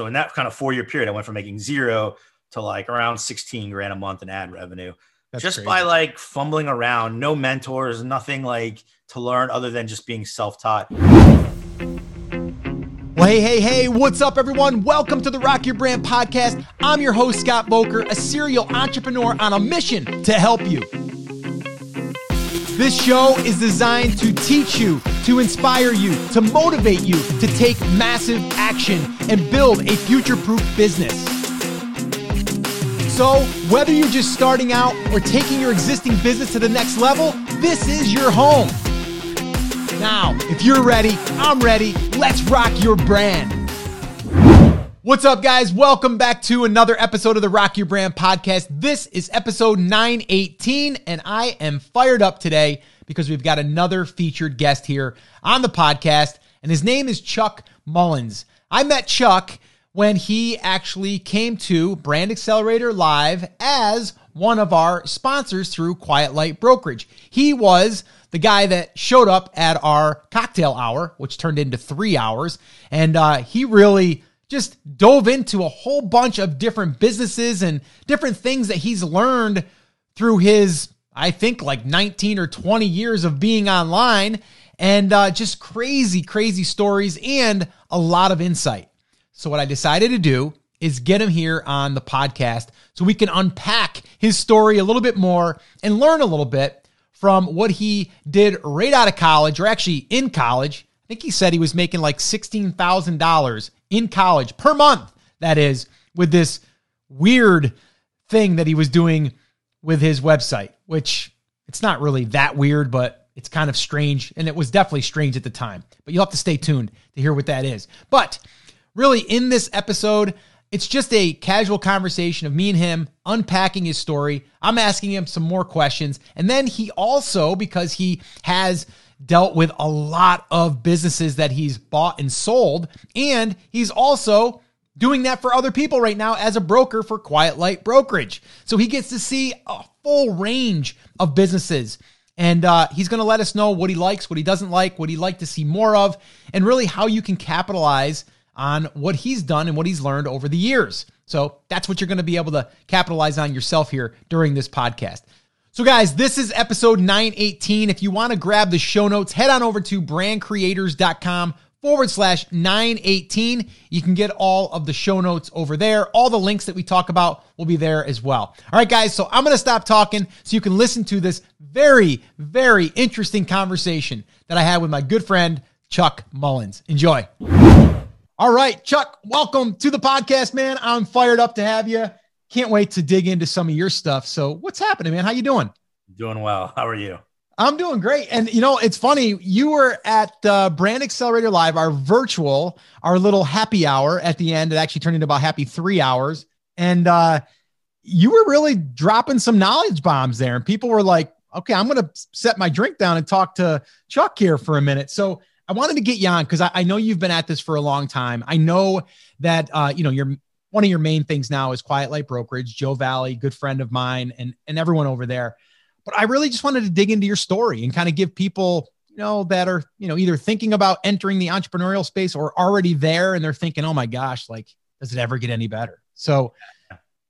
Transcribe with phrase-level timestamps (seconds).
[0.00, 2.16] So in that kind of four year period, I went from making zero
[2.52, 4.94] to like around 16 grand a month in ad revenue.
[5.30, 5.66] That's just crazy.
[5.66, 10.58] by like fumbling around, no mentors, nothing like to learn other than just being self
[10.58, 10.90] taught.
[10.90, 11.98] Well,
[13.28, 14.84] hey, hey, hey, what's up, everyone?
[14.84, 16.66] Welcome to the Rock Your Brand podcast.
[16.80, 20.80] I'm your host, Scott Voelker, a serial entrepreneur on a mission to help you.
[22.80, 27.78] This show is designed to teach you, to inspire you, to motivate you to take
[27.90, 31.12] massive action and build a future proof business.
[33.14, 37.32] So, whether you're just starting out or taking your existing business to the next level,
[37.60, 38.68] this is your home.
[40.00, 41.92] Now, if you're ready, I'm ready.
[42.16, 43.60] Let's rock your brand.
[45.02, 45.72] What's up, guys?
[45.72, 48.66] Welcome back to another episode of the Rock Your Brand podcast.
[48.68, 54.58] This is episode 918, and I am fired up today because we've got another featured
[54.58, 58.44] guest here on the podcast, and his name is Chuck Mullins.
[58.70, 59.58] I met Chuck
[59.92, 66.34] when he actually came to Brand Accelerator Live as one of our sponsors through Quiet
[66.34, 67.08] Light Brokerage.
[67.30, 72.18] He was the guy that showed up at our cocktail hour, which turned into three
[72.18, 72.58] hours,
[72.90, 78.36] and uh, he really just dove into a whole bunch of different businesses and different
[78.36, 79.64] things that he's learned
[80.16, 84.42] through his, I think, like 19 or 20 years of being online
[84.78, 88.88] and uh, just crazy, crazy stories and a lot of insight.
[89.30, 93.14] So, what I decided to do is get him here on the podcast so we
[93.14, 97.70] can unpack his story a little bit more and learn a little bit from what
[97.70, 100.86] he did right out of college, or actually in college.
[101.04, 105.86] I think he said he was making like $16,000 in college per month, that is,
[106.14, 106.60] with this
[107.08, 107.72] weird
[108.28, 109.32] thing that he was doing
[109.82, 111.34] with his website, which
[111.66, 114.32] it's not really that weird, but it's kind of strange.
[114.36, 115.84] And it was definitely strange at the time.
[116.04, 117.88] But you'll have to stay tuned to hear what that is.
[118.10, 118.38] But
[118.94, 120.34] really, in this episode,
[120.70, 124.44] it's just a casual conversation of me and him unpacking his story.
[124.62, 126.20] I'm asking him some more questions.
[126.36, 128.86] And then he also, because he has
[129.24, 132.88] dealt with a lot of businesses that he's bought and sold.
[133.14, 134.62] And he's also
[134.96, 138.42] doing that for other people right now as a broker for Quiet Light Brokerage.
[138.64, 141.98] So he gets to see a full range of businesses.
[142.36, 144.98] And uh, he's going to let us know what he likes, what he doesn't like,
[144.98, 146.16] what he'd like to see more of,
[146.54, 148.24] and really how you can capitalize
[148.56, 151.06] on what he's done and what he's learned over the years.
[151.26, 154.68] So that's what you're going to be able to capitalize on yourself here during this
[154.68, 155.22] podcast.
[155.72, 157.90] So, guys, this is episode 918.
[157.90, 162.44] If you want to grab the show notes, head on over to brandcreators.com forward slash
[162.50, 163.70] 918.
[163.88, 166.08] You can get all of the show notes over there.
[166.08, 168.56] All the links that we talk about will be there as well.
[168.72, 171.40] All right, guys, so I'm going to stop talking so you can listen to this
[171.60, 176.82] very, very interesting conversation that I had with my good friend, Chuck Mullins.
[176.88, 177.28] Enjoy.
[178.40, 180.78] All right, Chuck, welcome to the podcast, man.
[180.82, 182.10] I'm fired up to have you.
[182.50, 184.26] Can't wait to dig into some of your stuff.
[184.26, 185.24] So, what's happening, man?
[185.24, 185.70] How you doing?
[186.16, 186.72] Doing well.
[186.74, 187.18] How are you?
[187.60, 188.26] I'm doing great.
[188.30, 189.36] And you know, it's funny.
[189.40, 194.54] You were at uh, Brand Accelerator Live, our virtual, our little happy hour at the
[194.54, 194.72] end.
[194.72, 196.46] It actually turned into about happy three hours,
[196.76, 197.40] and uh,
[198.02, 200.56] you were really dropping some knowledge bombs there.
[200.56, 203.82] And people were like, "Okay, I'm going to set my drink down and talk to
[204.08, 206.82] Chuck here for a minute." So I wanted to get you on because I, I,
[206.82, 208.42] know you've been at this for a long time.
[208.48, 209.02] I know
[209.38, 210.36] that uh, you know you're
[210.70, 213.92] one of your main things now is Quiet Light Brokerage, Joe Valley, good friend of
[213.92, 215.56] mine, and and everyone over there.
[216.04, 218.88] But I really just wanted to dig into your story and kind of give people,
[219.08, 222.94] you know, that are you know either thinking about entering the entrepreneurial space or already
[222.94, 224.68] there, and they're thinking, oh my gosh, like
[225.00, 226.00] does it ever get any better?
[226.14, 226.54] So.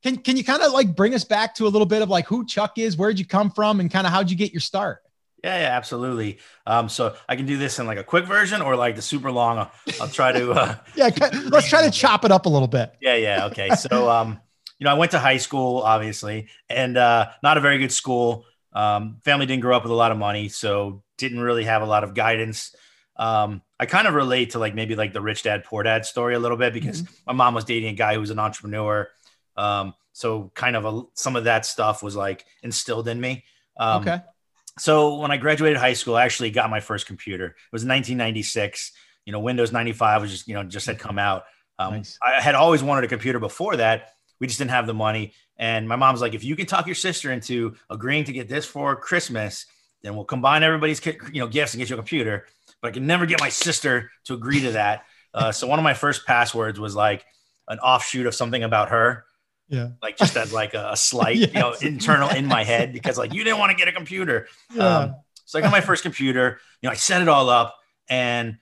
[0.02, 2.26] Can, can you kind of like bring us back to a little bit of like
[2.26, 5.02] who Chuck is, where'd you come from, and kind of how'd you get your start?
[5.42, 6.38] Yeah, yeah, absolutely.
[6.66, 9.30] Um, so I can do this in like a quick version or like the super
[9.30, 9.58] long.
[9.58, 10.52] I'll, I'll try to.
[10.52, 11.10] Uh, yeah,
[11.46, 12.92] let's try to chop it up a little bit.
[13.00, 13.46] Yeah, yeah.
[13.46, 13.70] Okay.
[13.80, 14.38] So, um,
[14.78, 18.44] you know, I went to high school, obviously, and uh, not a very good school.
[18.72, 21.86] Um, family didn't grow up with a lot of money, so didn't really have a
[21.86, 22.74] lot of guidance.
[23.16, 26.34] Um, I kind of relate to like maybe like the rich dad poor dad story
[26.34, 27.14] a little bit because mm-hmm.
[27.28, 29.08] my mom was dating a guy who was an entrepreneur.
[29.56, 33.44] Um, so kind of a, some of that stuff was like instilled in me.
[33.78, 34.20] Um, okay
[34.78, 37.46] so when I graduated high school, I actually got my first computer.
[37.46, 38.92] It was 1996.
[39.26, 41.44] You know, Windows 95 was just you know just had come out.
[41.78, 42.18] Um, nice.
[42.22, 44.10] I had always wanted a computer before that.
[44.40, 45.34] We just didn't have the money.
[45.58, 48.64] And my mom's like, if you can talk your sister into agreeing to get this
[48.64, 49.66] for Christmas,
[50.02, 52.46] then we'll combine everybody's you know gifts and get you a computer.
[52.80, 55.04] But I could never get my sister to agree to that.
[55.34, 57.24] Uh, so one of my first passwords was like
[57.68, 59.24] an offshoot of something about her
[59.70, 61.48] yeah like just as like a, a slight yes.
[61.54, 64.46] you know internal in my head because like you didn't want to get a computer
[64.74, 64.98] yeah.
[64.98, 65.14] um,
[65.46, 67.76] so i got my first computer you know i set it all up
[68.10, 68.58] and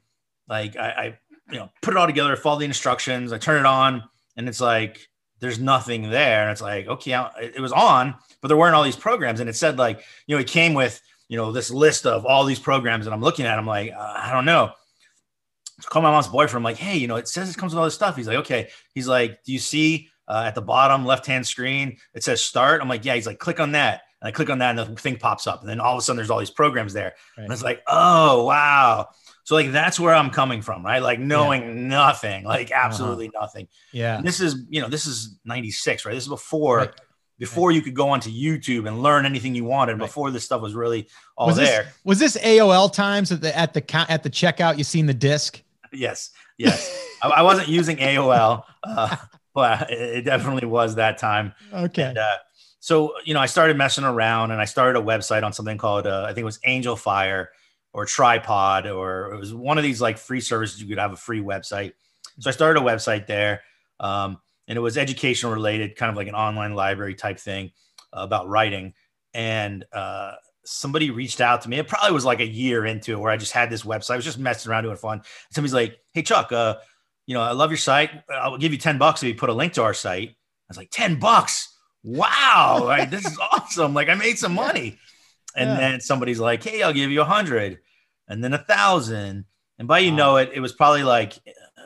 [0.49, 1.19] like I, I
[1.51, 3.33] you know, put it all together, follow the instructions.
[3.33, 4.05] I turn it on,
[4.37, 5.09] and it's like
[5.41, 8.97] there's nothing there, and it's like okay, it was on, but there weren't all these
[8.97, 12.27] programs, and it said like you know it came with you know this list of
[12.27, 14.73] all these programs, and I'm looking at, I'm like uh, I don't know.
[15.81, 16.57] So call my mom's boyfriend.
[16.57, 18.17] I'm like, hey, you know, it says it comes with all this stuff.
[18.17, 18.69] He's like, okay.
[18.95, 22.81] He's like, do you see uh, at the bottom left hand screen it says start?
[22.81, 23.15] I'm like, yeah.
[23.15, 24.03] He's like, click on that.
[24.21, 26.03] And I click on that, and the thing pops up, and then all of a
[26.03, 27.45] sudden there's all these programs there, right.
[27.45, 29.11] and it's like, oh wow.
[29.49, 31.01] So like that's where I'm coming from, right?
[31.01, 31.87] Like knowing yeah.
[31.89, 32.85] nothing, like uh-huh.
[32.85, 33.45] absolutely uh-huh.
[33.45, 33.69] nothing.
[33.93, 34.19] Yeah.
[34.19, 36.13] And this is, you know, this is 96, right?
[36.13, 36.91] This is before right.
[37.39, 37.77] before right.
[37.77, 41.09] you could go onto YouTube and learn anything you wanted, before this stuff was really
[41.37, 41.85] all was there.
[41.85, 45.15] This, was this AOL times at the at the at the checkout you seen the
[45.15, 45.63] disc?
[45.95, 46.31] Yes.
[46.59, 46.95] Yes.
[47.23, 49.17] I, I, wasn't using AOL, uh,
[49.59, 51.53] but it definitely was that time.
[51.75, 52.05] Okay.
[52.05, 52.37] And, uh,
[52.79, 56.07] so, you know, I started messing around and I started a website on something called,
[56.07, 57.51] uh, I think it was Angel Fire
[57.93, 61.17] or tripod or it was one of these like free services you could have a
[61.17, 61.95] free website.
[62.39, 63.63] So i started a website there
[63.99, 64.39] um,
[64.69, 67.73] and it was educational related kind of like an online library type thing
[68.17, 68.95] uh, about writing.
[69.35, 70.35] And uh,
[70.65, 71.79] somebody reached out to me.
[71.79, 74.13] It probably was like a year into it where i just had this website.
[74.13, 75.23] I was just messing around doing fun.
[75.51, 76.77] Somebody's like hey chuck uh,
[77.29, 79.55] you know i love your site i'll give you 10 bucks if you put a
[79.55, 84.09] link to our site i was like 10 bucks wow like, this is awesome like
[84.09, 84.99] i made some money
[85.59, 85.77] and yeah.
[85.77, 87.79] then somebody's like, "Hey, I'll give you a hundred,
[88.29, 89.45] and then a thousand,
[89.79, 90.17] and by you wow.
[90.17, 91.35] know it, it was probably like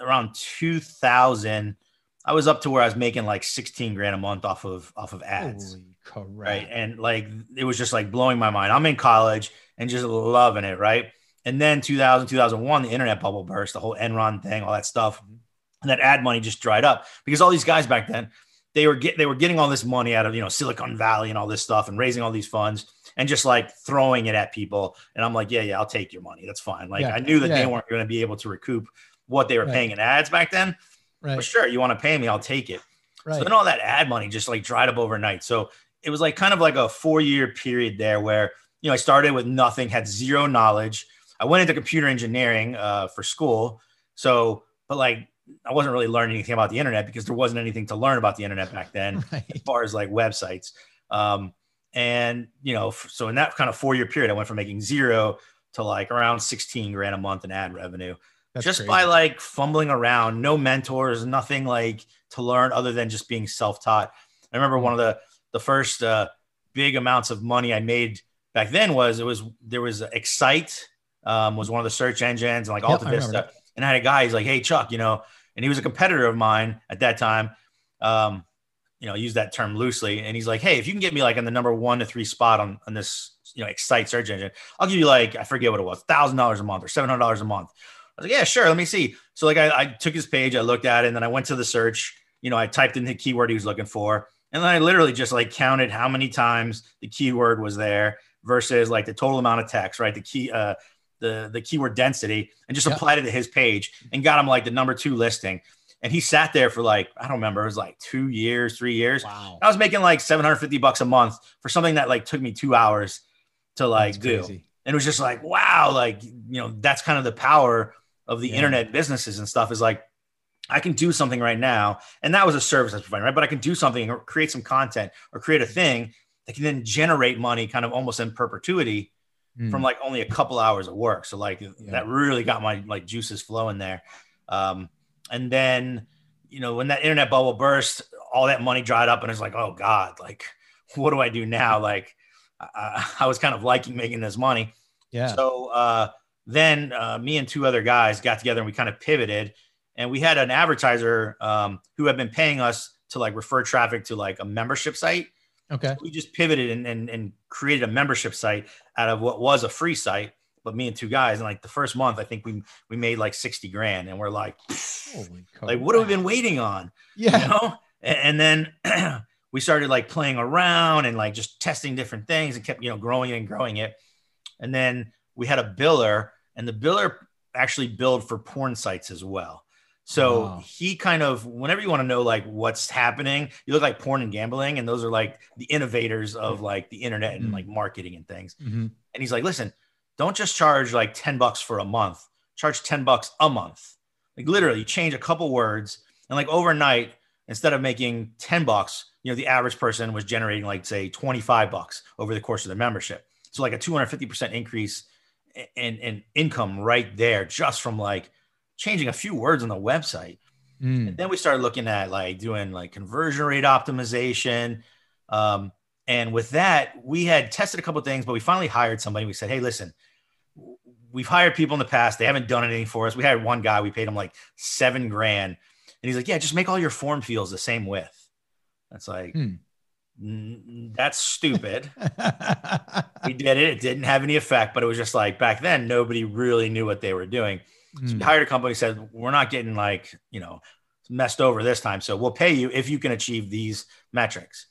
[0.00, 1.77] around two thousand.
[2.25, 4.93] I was up to where I was making like sixteen grand a month off of
[4.97, 5.79] off of ads,
[6.11, 6.69] Holy right?
[6.71, 8.73] And like it was just like blowing my mind.
[8.73, 11.06] I'm in college and just loving it, right?
[11.44, 15.23] And then 2000, 2001, the internet bubble burst, the whole Enron thing, all that stuff,
[15.23, 15.35] mm-hmm.
[15.83, 18.31] and that ad money just dried up because all these guys back then,
[18.75, 21.29] they were get they were getting all this money out of you know Silicon Valley
[21.29, 22.87] and all this stuff and raising all these funds
[23.17, 24.97] and just like throwing it at people.
[25.15, 26.47] And I'm like, yeah, yeah, I'll take your money.
[26.47, 26.89] That's fine.
[26.89, 27.15] Like yeah.
[27.15, 27.59] I knew that yeah.
[27.59, 28.88] they weren't going to be able to recoup
[29.27, 29.75] what they were right.
[29.75, 30.77] paying in ads back then.
[31.21, 31.37] Right.
[31.37, 32.81] But sure, you want to pay me, I'll take it.
[33.25, 33.37] Right.
[33.37, 35.45] So then all that ad money just like dried up overnight.
[35.45, 35.71] So
[36.03, 38.97] it was like kind of like a four year period there where, you know, I
[38.97, 41.06] started with nothing, had zero knowledge.
[41.43, 43.81] I went into computer engineering uh, for school.
[44.15, 45.29] So, but like
[45.67, 48.37] I wasn't really learning anything about the internet because there wasn't anything to learn about
[48.37, 49.44] the internet back then, right.
[49.53, 50.73] as far as like websites.
[51.11, 51.53] Um,
[51.93, 54.81] and, you know, so in that kind of four year period, I went from making
[54.81, 55.39] zero
[55.75, 58.15] to like around 16 grand a month in ad revenue
[58.55, 58.88] That's just crazy.
[58.88, 63.83] by like fumbling around, no mentors, nothing like to learn other than just being self
[63.83, 64.12] taught.
[64.53, 65.19] I remember one of the,
[65.53, 66.29] the first uh,
[66.73, 68.21] big amounts of money I made
[68.55, 70.88] back then was it was there was Excite
[71.25, 73.51] um, was one of the search engines and like all yep, Alta Vista.
[73.77, 75.23] And I had a guy, he's like, Hey, Chuck, you know,
[75.57, 77.51] and he was a competitor of mine at that time.
[78.01, 78.45] Um,
[79.03, 80.21] you know, use that term loosely.
[80.21, 82.05] And he's like, hey, if you can get me like in the number one to
[82.05, 85.43] three spot on, on this, you know, Excite search engine, I'll give you like, I
[85.43, 87.71] forget what it was, thousand dollars a month or seven hundred dollars a month.
[88.17, 88.69] I was like, yeah, sure.
[88.69, 89.17] Let me see.
[89.35, 91.47] So like I, I, took his page, I looked at it, and then I went
[91.47, 92.17] to the search.
[92.43, 95.13] You know, I typed in the keyword he was looking for, and then I literally
[95.13, 99.63] just like counted how many times the keyword was there versus like the total amount
[99.63, 100.15] of text, right?
[100.15, 100.75] The key, uh,
[101.23, 102.97] the the keyword density, and just yep.
[102.97, 105.63] applied it to his page and got him like the number two listing
[106.03, 108.95] and he sat there for like I don't remember it was like two years, three
[108.95, 109.25] years.
[109.25, 109.59] Wow.
[109.63, 112.75] I was making like 750 bucks a month for something that like took me two
[112.75, 113.21] hours
[113.77, 114.65] to like That's do, crazy.
[114.85, 117.95] and it was just like wow, like you know that's kind of the power
[118.27, 118.57] of the yeah.
[118.57, 120.03] internet businesses and stuff is like
[120.69, 123.35] I can do something right now, and that was a service I was providing, right?
[123.35, 126.14] But I can do something or create some content or create a thing
[126.47, 129.12] that can then generate money, kind of almost in perpetuity.
[129.61, 129.71] Mm.
[129.71, 131.68] From like only a couple hours of work, so like yeah.
[131.88, 134.02] that really got my like juices flowing there.
[134.49, 134.88] Um,
[135.30, 136.06] and then,
[136.49, 139.54] you know, when that internet bubble burst, all that money dried up, and it's like,
[139.54, 140.44] oh God, like,
[140.94, 141.80] what do I do now?
[141.80, 142.16] Like,
[142.61, 144.73] I, I was kind of liking making this money.
[145.11, 145.28] Yeah.
[145.28, 146.09] So uh,
[146.47, 149.52] then uh, me and two other guys got together and we kind of pivoted,
[149.97, 154.04] and we had an advertiser um, who had been paying us to like refer traffic
[154.04, 155.26] to like a membership site.
[155.71, 155.88] Okay.
[155.88, 159.64] So we just pivoted and, and, and created a membership site out of what was
[159.64, 160.32] a free site
[160.64, 163.18] but me and two guys, and like the first month, I think we we made
[163.18, 164.56] like sixty grand, and we're like,
[165.61, 166.92] like what have we been waiting on?
[167.16, 167.75] Yeah, you know.
[168.02, 169.22] And, and then
[169.52, 172.96] we started like playing around and like just testing different things, and kept you know
[172.96, 173.94] growing it and growing it.
[174.61, 177.16] And then we had a biller, and the biller
[177.54, 179.62] actually billed for porn sites as well.
[180.04, 180.62] So wow.
[180.64, 184.23] he kind of, whenever you want to know like what's happening, you look like porn
[184.23, 187.54] and gambling, and those are like the innovators of like the internet and mm-hmm.
[187.54, 188.56] like marketing and things.
[188.61, 188.87] Mm-hmm.
[189.14, 189.73] And he's like, listen,
[190.18, 192.18] don't just charge like 10 bucks for a month,
[192.56, 193.94] charge 10 bucks a month.
[194.37, 197.14] Like literally change a couple words and like overnight,
[197.49, 201.71] instead of making 10 bucks, you know, the average person was generating like say 25
[201.71, 203.26] bucks over the course of the membership.
[203.50, 205.04] So like a 250% increase
[205.76, 208.30] in, in income right there, just from like
[208.83, 210.39] changing a few words on the website.
[210.83, 211.09] Mm.
[211.09, 214.83] And then we started looking at like doing like conversion rate optimization.
[215.29, 215.71] Um,
[216.09, 219.25] and with that, we had tested a couple things, but we finally hired somebody.
[219.25, 219.95] We said, Hey, listen,
[221.12, 222.19] we've hired people in the past.
[222.19, 223.15] They haven't done anything for us.
[223.15, 225.57] We had one guy, we paid him like seven grand.
[226.03, 228.29] And he's like, Yeah, just make all your form fields the same width.
[228.91, 229.55] That's like, Hmm.
[230.21, 231.89] "Mm, that's stupid.
[233.25, 233.69] we did it.
[233.71, 236.85] It didn't have any effect, but it was just like back then, nobody really knew
[236.85, 237.61] what they were doing.
[237.96, 238.22] So we Mm.
[238.22, 240.61] hired a company, said, We're not getting like, you know,
[241.11, 242.00] messed over this time.
[242.00, 244.66] So we'll pay you if you can achieve these metrics.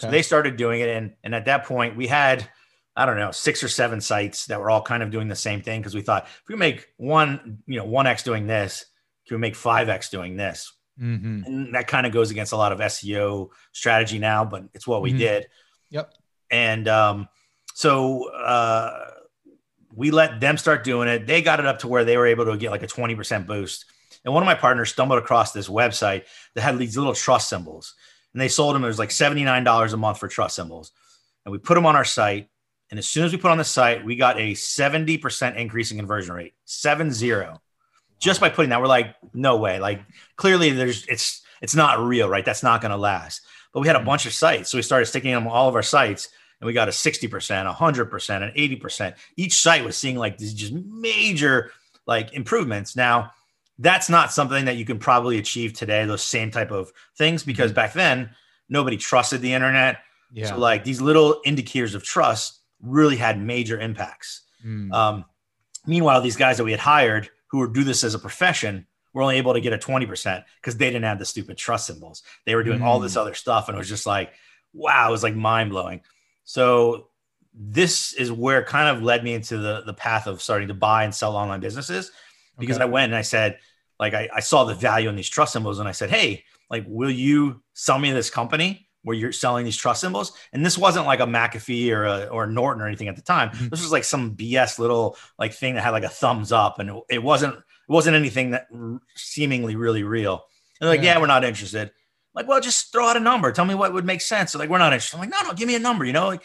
[0.00, 0.88] So they started doing it.
[0.88, 2.48] And, and at that point, we had,
[2.96, 5.60] I don't know, six or seven sites that were all kind of doing the same
[5.60, 8.86] thing because we thought if we make one, you know, 1x doing this,
[9.28, 10.72] can we make 5x doing this?
[10.98, 11.44] Mhm.
[11.44, 15.02] And that kind of goes against a lot of SEO strategy now, but it's what
[15.02, 15.18] we Mhm.
[15.18, 15.46] did.
[15.90, 16.14] Yep.
[16.50, 17.28] And um,
[17.74, 19.03] so uh,
[19.94, 21.26] we let them start doing it.
[21.26, 23.84] They got it up to where they were able to get like a 20% boost.
[24.24, 26.24] And one of my partners stumbled across this website
[26.54, 27.94] that had these little trust symbols.
[28.32, 28.84] And they sold them.
[28.84, 30.92] It was like $79 a month for trust symbols.
[31.44, 32.48] And we put them on our site.
[32.90, 35.96] And as soon as we put on the site, we got a 70% increase in
[35.98, 36.54] conversion rate.
[36.64, 37.60] Seven zero.
[38.18, 39.78] Just by putting that, we're like, no way.
[39.78, 40.00] Like
[40.36, 42.44] clearly there's it's it's not real, right?
[42.44, 43.42] That's not gonna last.
[43.72, 44.04] But we had a Mhm.
[44.06, 44.70] bunch of sites.
[44.70, 46.28] So we started sticking them on all of our sites
[46.60, 49.14] and we got a 60%, 100%, and 80%.
[49.36, 51.72] Each site was seeing like these just major
[52.06, 52.96] like improvements.
[52.96, 53.30] Now,
[53.78, 57.72] that's not something that you can probably achieve today, those same type of things, because
[57.72, 58.30] back then
[58.68, 59.98] nobody trusted the internet.
[60.32, 60.46] Yeah.
[60.46, 64.42] So, like these little indicators of trust really had major impacts.
[64.64, 64.92] Mm.
[64.92, 65.24] Um,
[65.86, 69.22] meanwhile, these guys that we had hired who would do this as a profession were
[69.22, 72.22] only able to get a 20% because they didn't have the stupid trust symbols.
[72.44, 73.68] They were doing all this other stuff.
[73.68, 74.32] And it was just like,
[74.72, 76.00] wow, it was like mind blowing.
[76.44, 77.08] So
[77.52, 80.74] this is where it kind of led me into the, the path of starting to
[80.74, 82.10] buy and sell online businesses
[82.58, 82.82] because Okay.
[82.84, 83.58] I went and I said,
[84.00, 86.84] like, I, I saw the value in these trust symbols and I said, Hey, like,
[86.86, 90.32] will you sell me this company where you're selling these trust symbols?
[90.52, 93.50] And this wasn't like a McAfee or a, or Norton or anything at the time.
[93.50, 93.70] Mhm.
[93.70, 96.90] This was like some BS little like thing that had like a thumbs up and
[96.90, 100.44] it, it wasn't, it wasn't anything that r- seemingly really real.
[100.80, 101.14] And like, Yeah.
[101.14, 101.92] yeah, we're not interested.
[102.34, 103.52] Like, well, just throw out a number.
[103.52, 104.52] Tell me what would make sense.
[104.52, 105.16] So like, we're not interested.
[105.16, 106.42] I'm like, no, no, give me a number, you know, like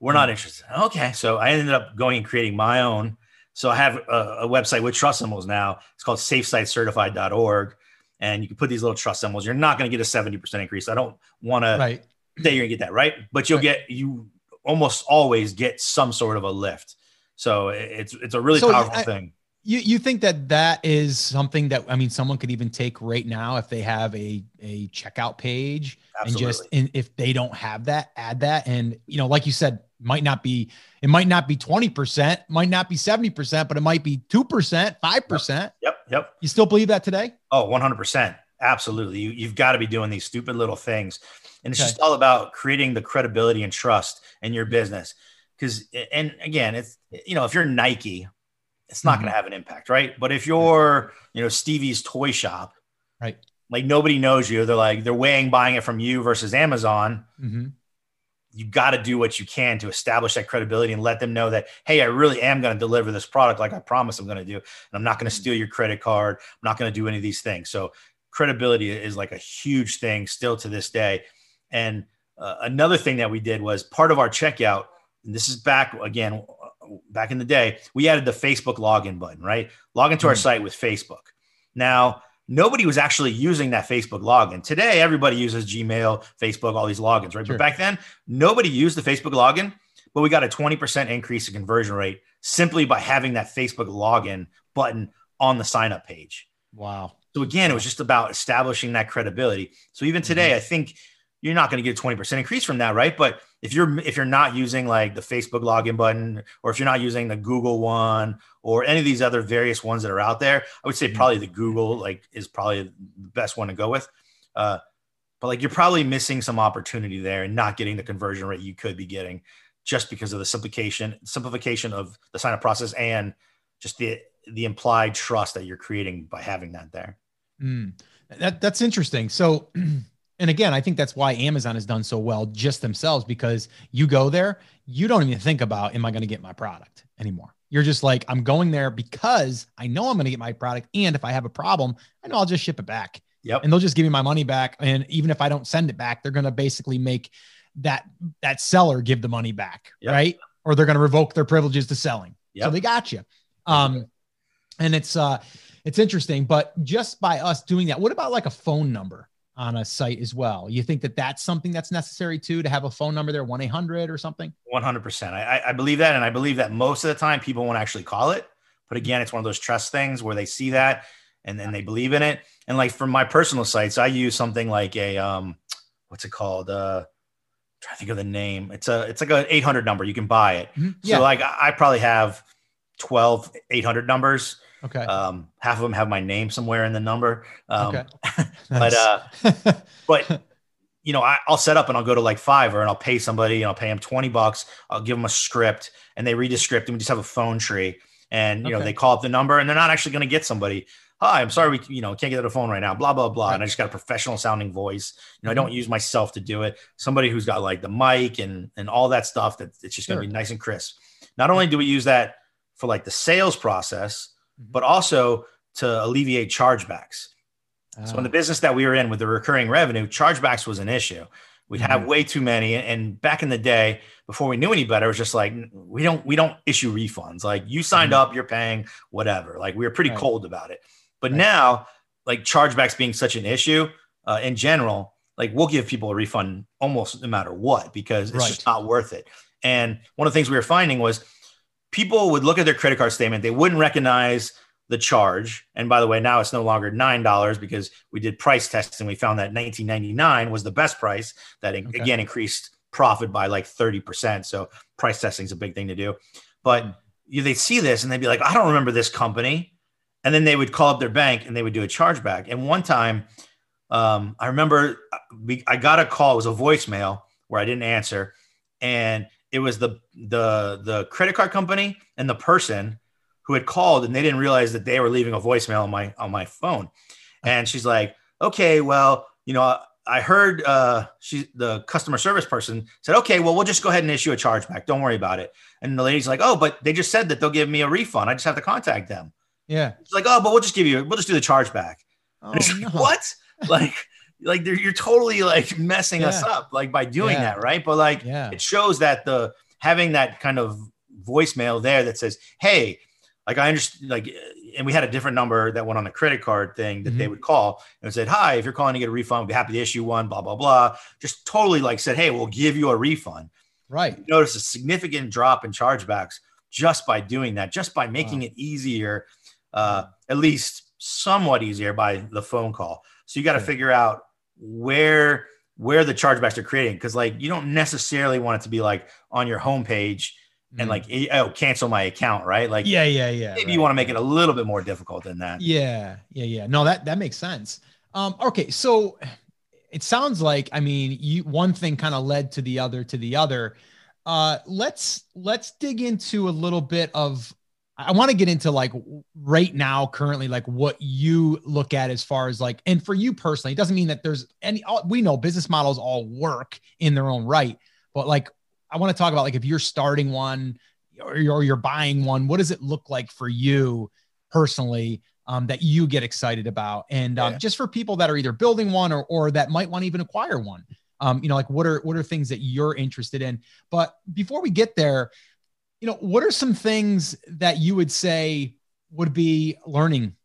[0.00, 0.32] we're not hmm.
[0.32, 0.66] interested.
[0.86, 1.12] Okay.
[1.12, 3.16] So I ended up going and creating my own.
[3.52, 5.78] So I have a, a website with trust symbols now.
[5.94, 7.76] It's called safesitecertified.org.
[8.20, 9.46] And you can put these little trust symbols.
[9.46, 10.88] You're not going to get a 70% increase.
[10.88, 12.00] I don't want to
[12.38, 13.14] say you're going to get that, right?
[13.32, 13.62] But you'll Right.
[13.62, 14.28] get, you
[14.64, 16.96] almost always get some sort of a lift.
[17.36, 19.32] So it's, it's a really So powerful I- thing.
[19.62, 23.26] You you think that that is something that I mean someone could even take right
[23.26, 27.84] now if they have a a checkout page and just and if they don't have
[27.84, 30.70] that add that and you know like you said might not be
[31.02, 35.72] it might not be 20% might not be 70% but it might be 2% 5%
[35.82, 35.96] Yep.
[36.10, 36.32] Yep.
[36.40, 38.36] you still believe that today Oh, 100%.
[38.62, 39.18] Absolutely.
[39.18, 41.18] You, you've got to be doing these stupid little things.
[41.64, 41.88] And it's Okay.
[41.88, 45.14] just all about creating the credibility and trust in your business.
[45.58, 48.28] Because, and again, it's, you know, if you're Nike,
[48.90, 49.22] it's not Mhm.
[49.22, 50.18] going to have an impact, right?
[50.18, 52.74] But if you're, you know, Stevie's toy shop,
[53.20, 53.38] Right.
[53.70, 57.24] like nobody knows you, they're like, they're weighing buying it from you versus Amazon.
[57.40, 57.66] mm-hmm.
[58.52, 61.50] You got to do what you can to establish that credibility and let them know
[61.50, 64.38] that, hey, I really am going to deliver this product like I promised I'm going
[64.38, 64.56] to do.
[64.56, 66.38] And I'm not going to steal your credit card.
[66.40, 67.70] I'm not going to do any of these things.
[67.70, 67.92] So
[68.32, 71.22] credibility is like a huge thing still to this day.
[71.70, 72.06] And
[72.38, 74.86] uh, another thing that we did was part of our checkout.
[75.24, 76.42] And this is back again,
[77.10, 79.70] back in the day, we added the Facebook login button, right?
[79.94, 80.38] Log into our Mhm.
[80.38, 81.32] site with Facebook.
[81.74, 84.62] Now, nobody was actually using that Facebook login.
[84.62, 87.46] Today, everybody uses Gmail, Facebook, all these logins, right?
[87.46, 87.56] Sure.
[87.56, 89.72] But back then, nobody used the Facebook login,
[90.14, 94.46] but we got a 20% increase in conversion rate simply by having that Facebook login
[94.74, 96.48] button on the sign up page.
[96.74, 99.72] wow So again, it was just about establishing that credibility.
[99.92, 100.96] So even today, I think
[101.42, 103.16] you're not going to get a 20% increase from that, right?
[103.16, 106.86] But if you're if you're not using like the Facebook login button, or if you're
[106.86, 110.40] not using the Google one, or any of these other various ones that are out
[110.40, 111.14] there, I would say Mhm.
[111.14, 112.92] probably the Google like is probably the
[113.28, 114.08] best one to go with.
[114.56, 114.78] Uh,
[115.40, 118.74] but like you're probably missing some opportunity there and not getting the conversion rate you
[118.74, 119.42] could be getting
[119.84, 123.34] just because of the simplification simplification of the sign up process and
[123.80, 124.18] just the
[124.52, 127.18] the implied trust that you're creating by having that there.
[127.62, 127.92] Mm.
[128.38, 129.28] That that's interesting.
[129.28, 129.70] So,
[130.40, 134.06] and again, I think that's why Amazon has done so well just themselves because you
[134.06, 137.54] go there, you don't even think about, am I going to get my product anymore?
[137.68, 140.88] You're just like, I'm going there because I know I'm going to get my product,
[140.94, 141.94] and if I have a problem,
[142.24, 143.62] I know I'll just ship it back, Yep.
[143.62, 144.76] and they'll just give me my money back.
[144.80, 147.30] And even if I don't send it back, they're going to basically make
[147.76, 148.04] that
[148.42, 150.12] that seller give the money back, Yep.
[150.12, 150.38] right?
[150.64, 152.34] Or they're going to revoke their privileges to selling.
[152.58, 153.24] So they got you.
[153.66, 154.06] Um,
[154.80, 155.38] and it's uh
[155.84, 156.44] it's interesting.
[156.44, 159.29] But just by us doing that, what about like a phone number
[159.60, 160.66] on a site as well?
[160.68, 163.60] You think that that's something that's necessary too to have a phone number there, one
[163.60, 164.52] eight hundred or something?
[164.64, 165.34] One hundred percent.
[165.34, 168.04] I I believe that, and I believe that most of the time people won't actually
[168.04, 168.48] call it.
[168.88, 171.04] But again, it's one of those trust things where they see that
[171.44, 172.40] and then they believe in it.
[172.66, 175.56] And like for my personal sites, I use something like a um,
[176.08, 176.70] what's it called?
[176.70, 177.04] Uh,
[177.80, 178.70] try to think of the name.
[178.72, 180.04] It's a it's like an 800 number.
[180.04, 180.68] You can buy it.
[180.70, 180.90] Mm-hmm.
[181.02, 181.16] Yeah.
[181.16, 182.42] So like I probably have
[182.98, 184.56] 12 800 numbers.
[184.84, 185.00] Okay.
[185.00, 187.44] Um, half of them have my name somewhere in the number.
[187.68, 188.04] Um, okay.
[188.70, 189.72] but uh,
[190.06, 190.42] but
[191.02, 193.18] you know, I, will set up and I'll go to like Fiverr and I'll pay
[193.18, 194.66] somebody and I'll pay them 20 bucks.
[194.88, 197.22] I'll give them a script and they read the script and we just have a
[197.22, 197.98] phone tree
[198.30, 198.78] and you okay.
[198.78, 200.86] know they call up the number and they're not actually going to get somebody
[201.20, 203.28] hi, I'm sorry, we you know can't get to the phone right now, blah blah
[203.28, 203.48] blah.
[203.48, 203.54] Right.
[203.54, 205.12] And I just got a professional sounding voice.
[205.40, 205.76] You know, I don't mm-hmm.
[205.76, 206.78] use myself to do it.
[206.96, 210.20] Somebody who's got like the mic and and all that stuff that it's just gonna
[210.20, 210.96] be nice and crisp.
[211.36, 212.36] Not only do we use that
[212.76, 214.29] for like the sales process,
[214.60, 214.72] mm-hmm.
[214.72, 217.28] but also to alleviate chargebacks.
[218.04, 218.32] So in the ah.
[218.32, 221.26] business that we were in with the recurring revenue, chargebacks was an issue.
[221.68, 222.10] We'd have mm-hmm.
[222.10, 222.74] way too many.
[222.74, 226.02] And back in the day, before we knew any better, it was just like we
[226.02, 227.44] don't we don't issue refunds.
[227.44, 228.30] Like you signed mm-hmm.
[228.30, 229.56] up, you're paying whatever.
[229.58, 230.18] Like we were pretty right.
[230.18, 230.80] cold about it.
[231.20, 231.38] But right.
[231.38, 231.86] now,
[232.26, 233.88] like chargebacks being such an issue
[234.26, 238.38] uh, in general, like we'll give people a refund almost no matter what because it's
[238.38, 238.48] right.
[238.48, 239.28] just not worth it.
[239.62, 241.24] And one of the things we were finding was
[241.90, 244.52] people would look at their credit card statement, they wouldn't recognize
[244.88, 245.66] the charge.
[245.74, 249.06] And by the way, now it's no longer nine dollars because we did price testing.
[249.06, 251.34] We found that 19.99 was the best price.
[251.62, 252.00] That okay.
[252.00, 254.46] again increased profit by like 30 percent.
[254.46, 256.16] So price testing is a big thing to do.
[256.64, 259.74] But you, they see this and they'd be like, I don't remember this company
[260.24, 262.46] and then they would call up their bank and they would do a chargeback.
[262.48, 263.24] And one time,
[263.90, 266.32] um, I remember uh, we, I got a call.
[266.32, 268.34] It was a voicemail where I didn't answer,
[268.80, 272.98] and it was the the the credit card company and the person
[273.42, 276.14] who had called, and they didn't realize that they were leaving a voicemail on my
[276.18, 276.88] on my phone.
[277.44, 282.86] And she's like, "Okay, well, you know." I heard uh, she, the customer service person
[283.02, 284.86] said, "Okay, well, we'll just go ahead and issue a chargeback.
[284.86, 287.50] Don't worry about it." And the lady's like, "Oh, but they just said that they'll
[287.50, 288.28] give me a refund.
[288.28, 289.32] I just have to contact them."
[289.70, 289.92] Yeah.
[290.00, 291.96] It's like, oh, but we'll just give you, we'll just do the chargeback.
[292.42, 292.88] Oh, no.
[292.88, 293.34] what?
[293.68, 293.94] like,
[294.42, 296.28] like you're totally like messing yeah.
[296.28, 297.54] us up, like by doing yeah.
[297.54, 297.84] that, right?
[297.84, 298.50] But like, yeah.
[298.50, 300.78] it shows that the having that kind of
[301.22, 302.98] voicemail there that says, "Hey,
[303.46, 304.28] like I understand," like,
[304.76, 307.18] and we had a different number that went on the credit card thing that mm-hmm.
[307.18, 309.54] they would call and said, "Hi, if you're calling to get a refund, we'd be
[309.54, 310.96] happy to issue one." Blah blah blah.
[311.20, 313.50] Just totally like said, "Hey, we'll give you a refund."
[313.88, 314.16] Right.
[314.16, 316.36] You notice a significant drop in chargebacks
[316.70, 318.46] just by doing that, just by making wow.
[318.46, 319.26] it easier
[319.72, 323.02] uh, at least somewhat easier by the phone call.
[323.26, 323.66] So you got to yeah.
[323.66, 324.22] figure out
[324.60, 325.46] where
[325.76, 329.08] where the chargebacks are creating because like you don't necessarily want it to be like
[329.30, 330.32] on your homepage
[330.78, 330.90] and mm.
[330.90, 332.70] like oh cancel my account right?
[332.70, 333.72] Like yeah yeah yeah maybe right.
[333.72, 335.60] you want to make it a little bit more difficult than that.
[335.60, 336.66] Yeah yeah yeah.
[336.66, 337.80] No that that makes sense.
[338.14, 339.18] Um okay so
[339.90, 343.16] it sounds like i mean you one thing kind of led to the other to
[343.16, 343.76] the other.
[344.26, 347.52] Uh let's let's dig into a little bit of
[348.06, 348.92] I want to get into like
[349.34, 353.32] right now, currently, like what you look at as far as like, and for you
[353.34, 357.28] personally, it doesn't mean that there's any, we know business models all work in their
[357.28, 357.78] own right,
[358.14, 358.48] but like,
[358.90, 360.78] I want to talk about like if you're starting one
[361.20, 364.10] or you're, or you're buying one, what does it look like for you
[364.50, 367.04] personally um, that you get excited about?
[367.10, 367.58] And um, yeah.
[367.58, 370.20] just for people that are either building one or, or that might want to even
[370.20, 370.84] acquire one,
[371.20, 373.60] um, you know, like what are, what are things that you're interested in?
[373.90, 375.30] But before we get there,
[376.00, 378.76] you know, what are some things that you would say
[379.12, 380.36] would be learning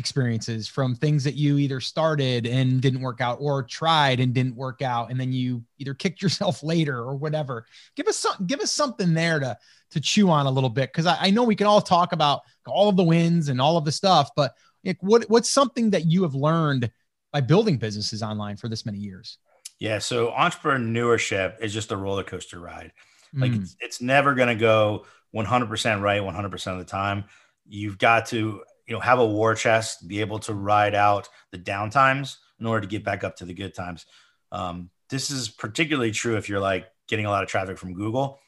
[0.00, 4.56] experiences from things that you either started and didn't work out or tried and didn't
[4.56, 7.66] work out and then you either kicked yourself later or whatever?
[7.96, 9.56] Give us some give us something there to
[9.92, 12.42] to chew on a little bit because I, I, know we can all talk about
[12.66, 16.06] all of the wins and all of the stuff but like what what's something that
[16.06, 16.92] you have learned
[17.32, 19.38] by building businesses online for this many years?
[19.80, 22.92] Yeah so entrepreneurship is just a roller coaster ride
[23.34, 23.62] like mm.
[23.62, 27.24] it's, it's never going to go 100% right 100% of the time.
[27.68, 31.58] You've got to, you know, have a war chest, be able to ride out the
[31.58, 34.06] down times in order to get back up to the good times.
[34.52, 38.38] Um, this is particularly true if you're like getting a lot of traffic from Google.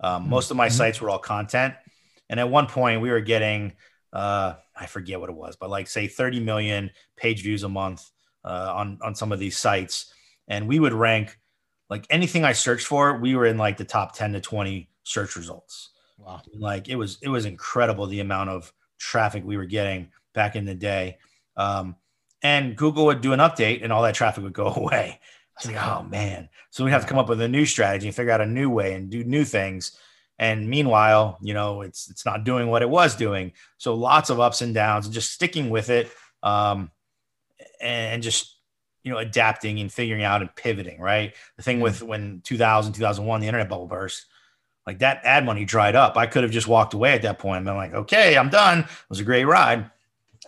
[0.00, 0.28] Um, mm.
[0.28, 0.76] Most of my mm-hmm.
[0.76, 1.74] sites were all content.
[2.28, 3.72] And at one point we were getting,
[4.12, 8.08] uh, I forget what it was, but like say 30 million page views a month
[8.44, 10.12] uh, on, on some of these sites.
[10.46, 11.36] And we would rank
[11.90, 15.36] like anything I searched for, we were in like the top 10 to 20 search
[15.36, 15.90] results.
[16.18, 16.42] Wow.
[16.54, 20.64] Like it was it was incredible the amount of traffic we were getting back in
[20.64, 21.18] the day.
[21.56, 21.96] Um,
[22.42, 25.20] and Google would do an update and all that traffic would go away.
[25.20, 26.48] I was like, oh man.
[26.70, 28.70] So we have to come up with a new strategy and figure out a new
[28.70, 29.98] way and do new things.
[30.38, 33.52] And meanwhile, you know, it's it's not doing what it was doing.
[33.78, 36.12] So lots of ups and downs, and just sticking with it,
[36.44, 36.92] um,
[37.80, 38.57] and just
[39.08, 41.00] you know adapting and figuring out and pivoting.
[41.00, 41.34] Right.
[41.56, 44.26] The thing with when 2000 2001 the internet bubble burst,
[44.86, 46.18] like that ad money dried up.
[46.18, 48.80] I could have just walked away at that point and been like, okay, I'm done.
[48.80, 49.90] It was a great ride.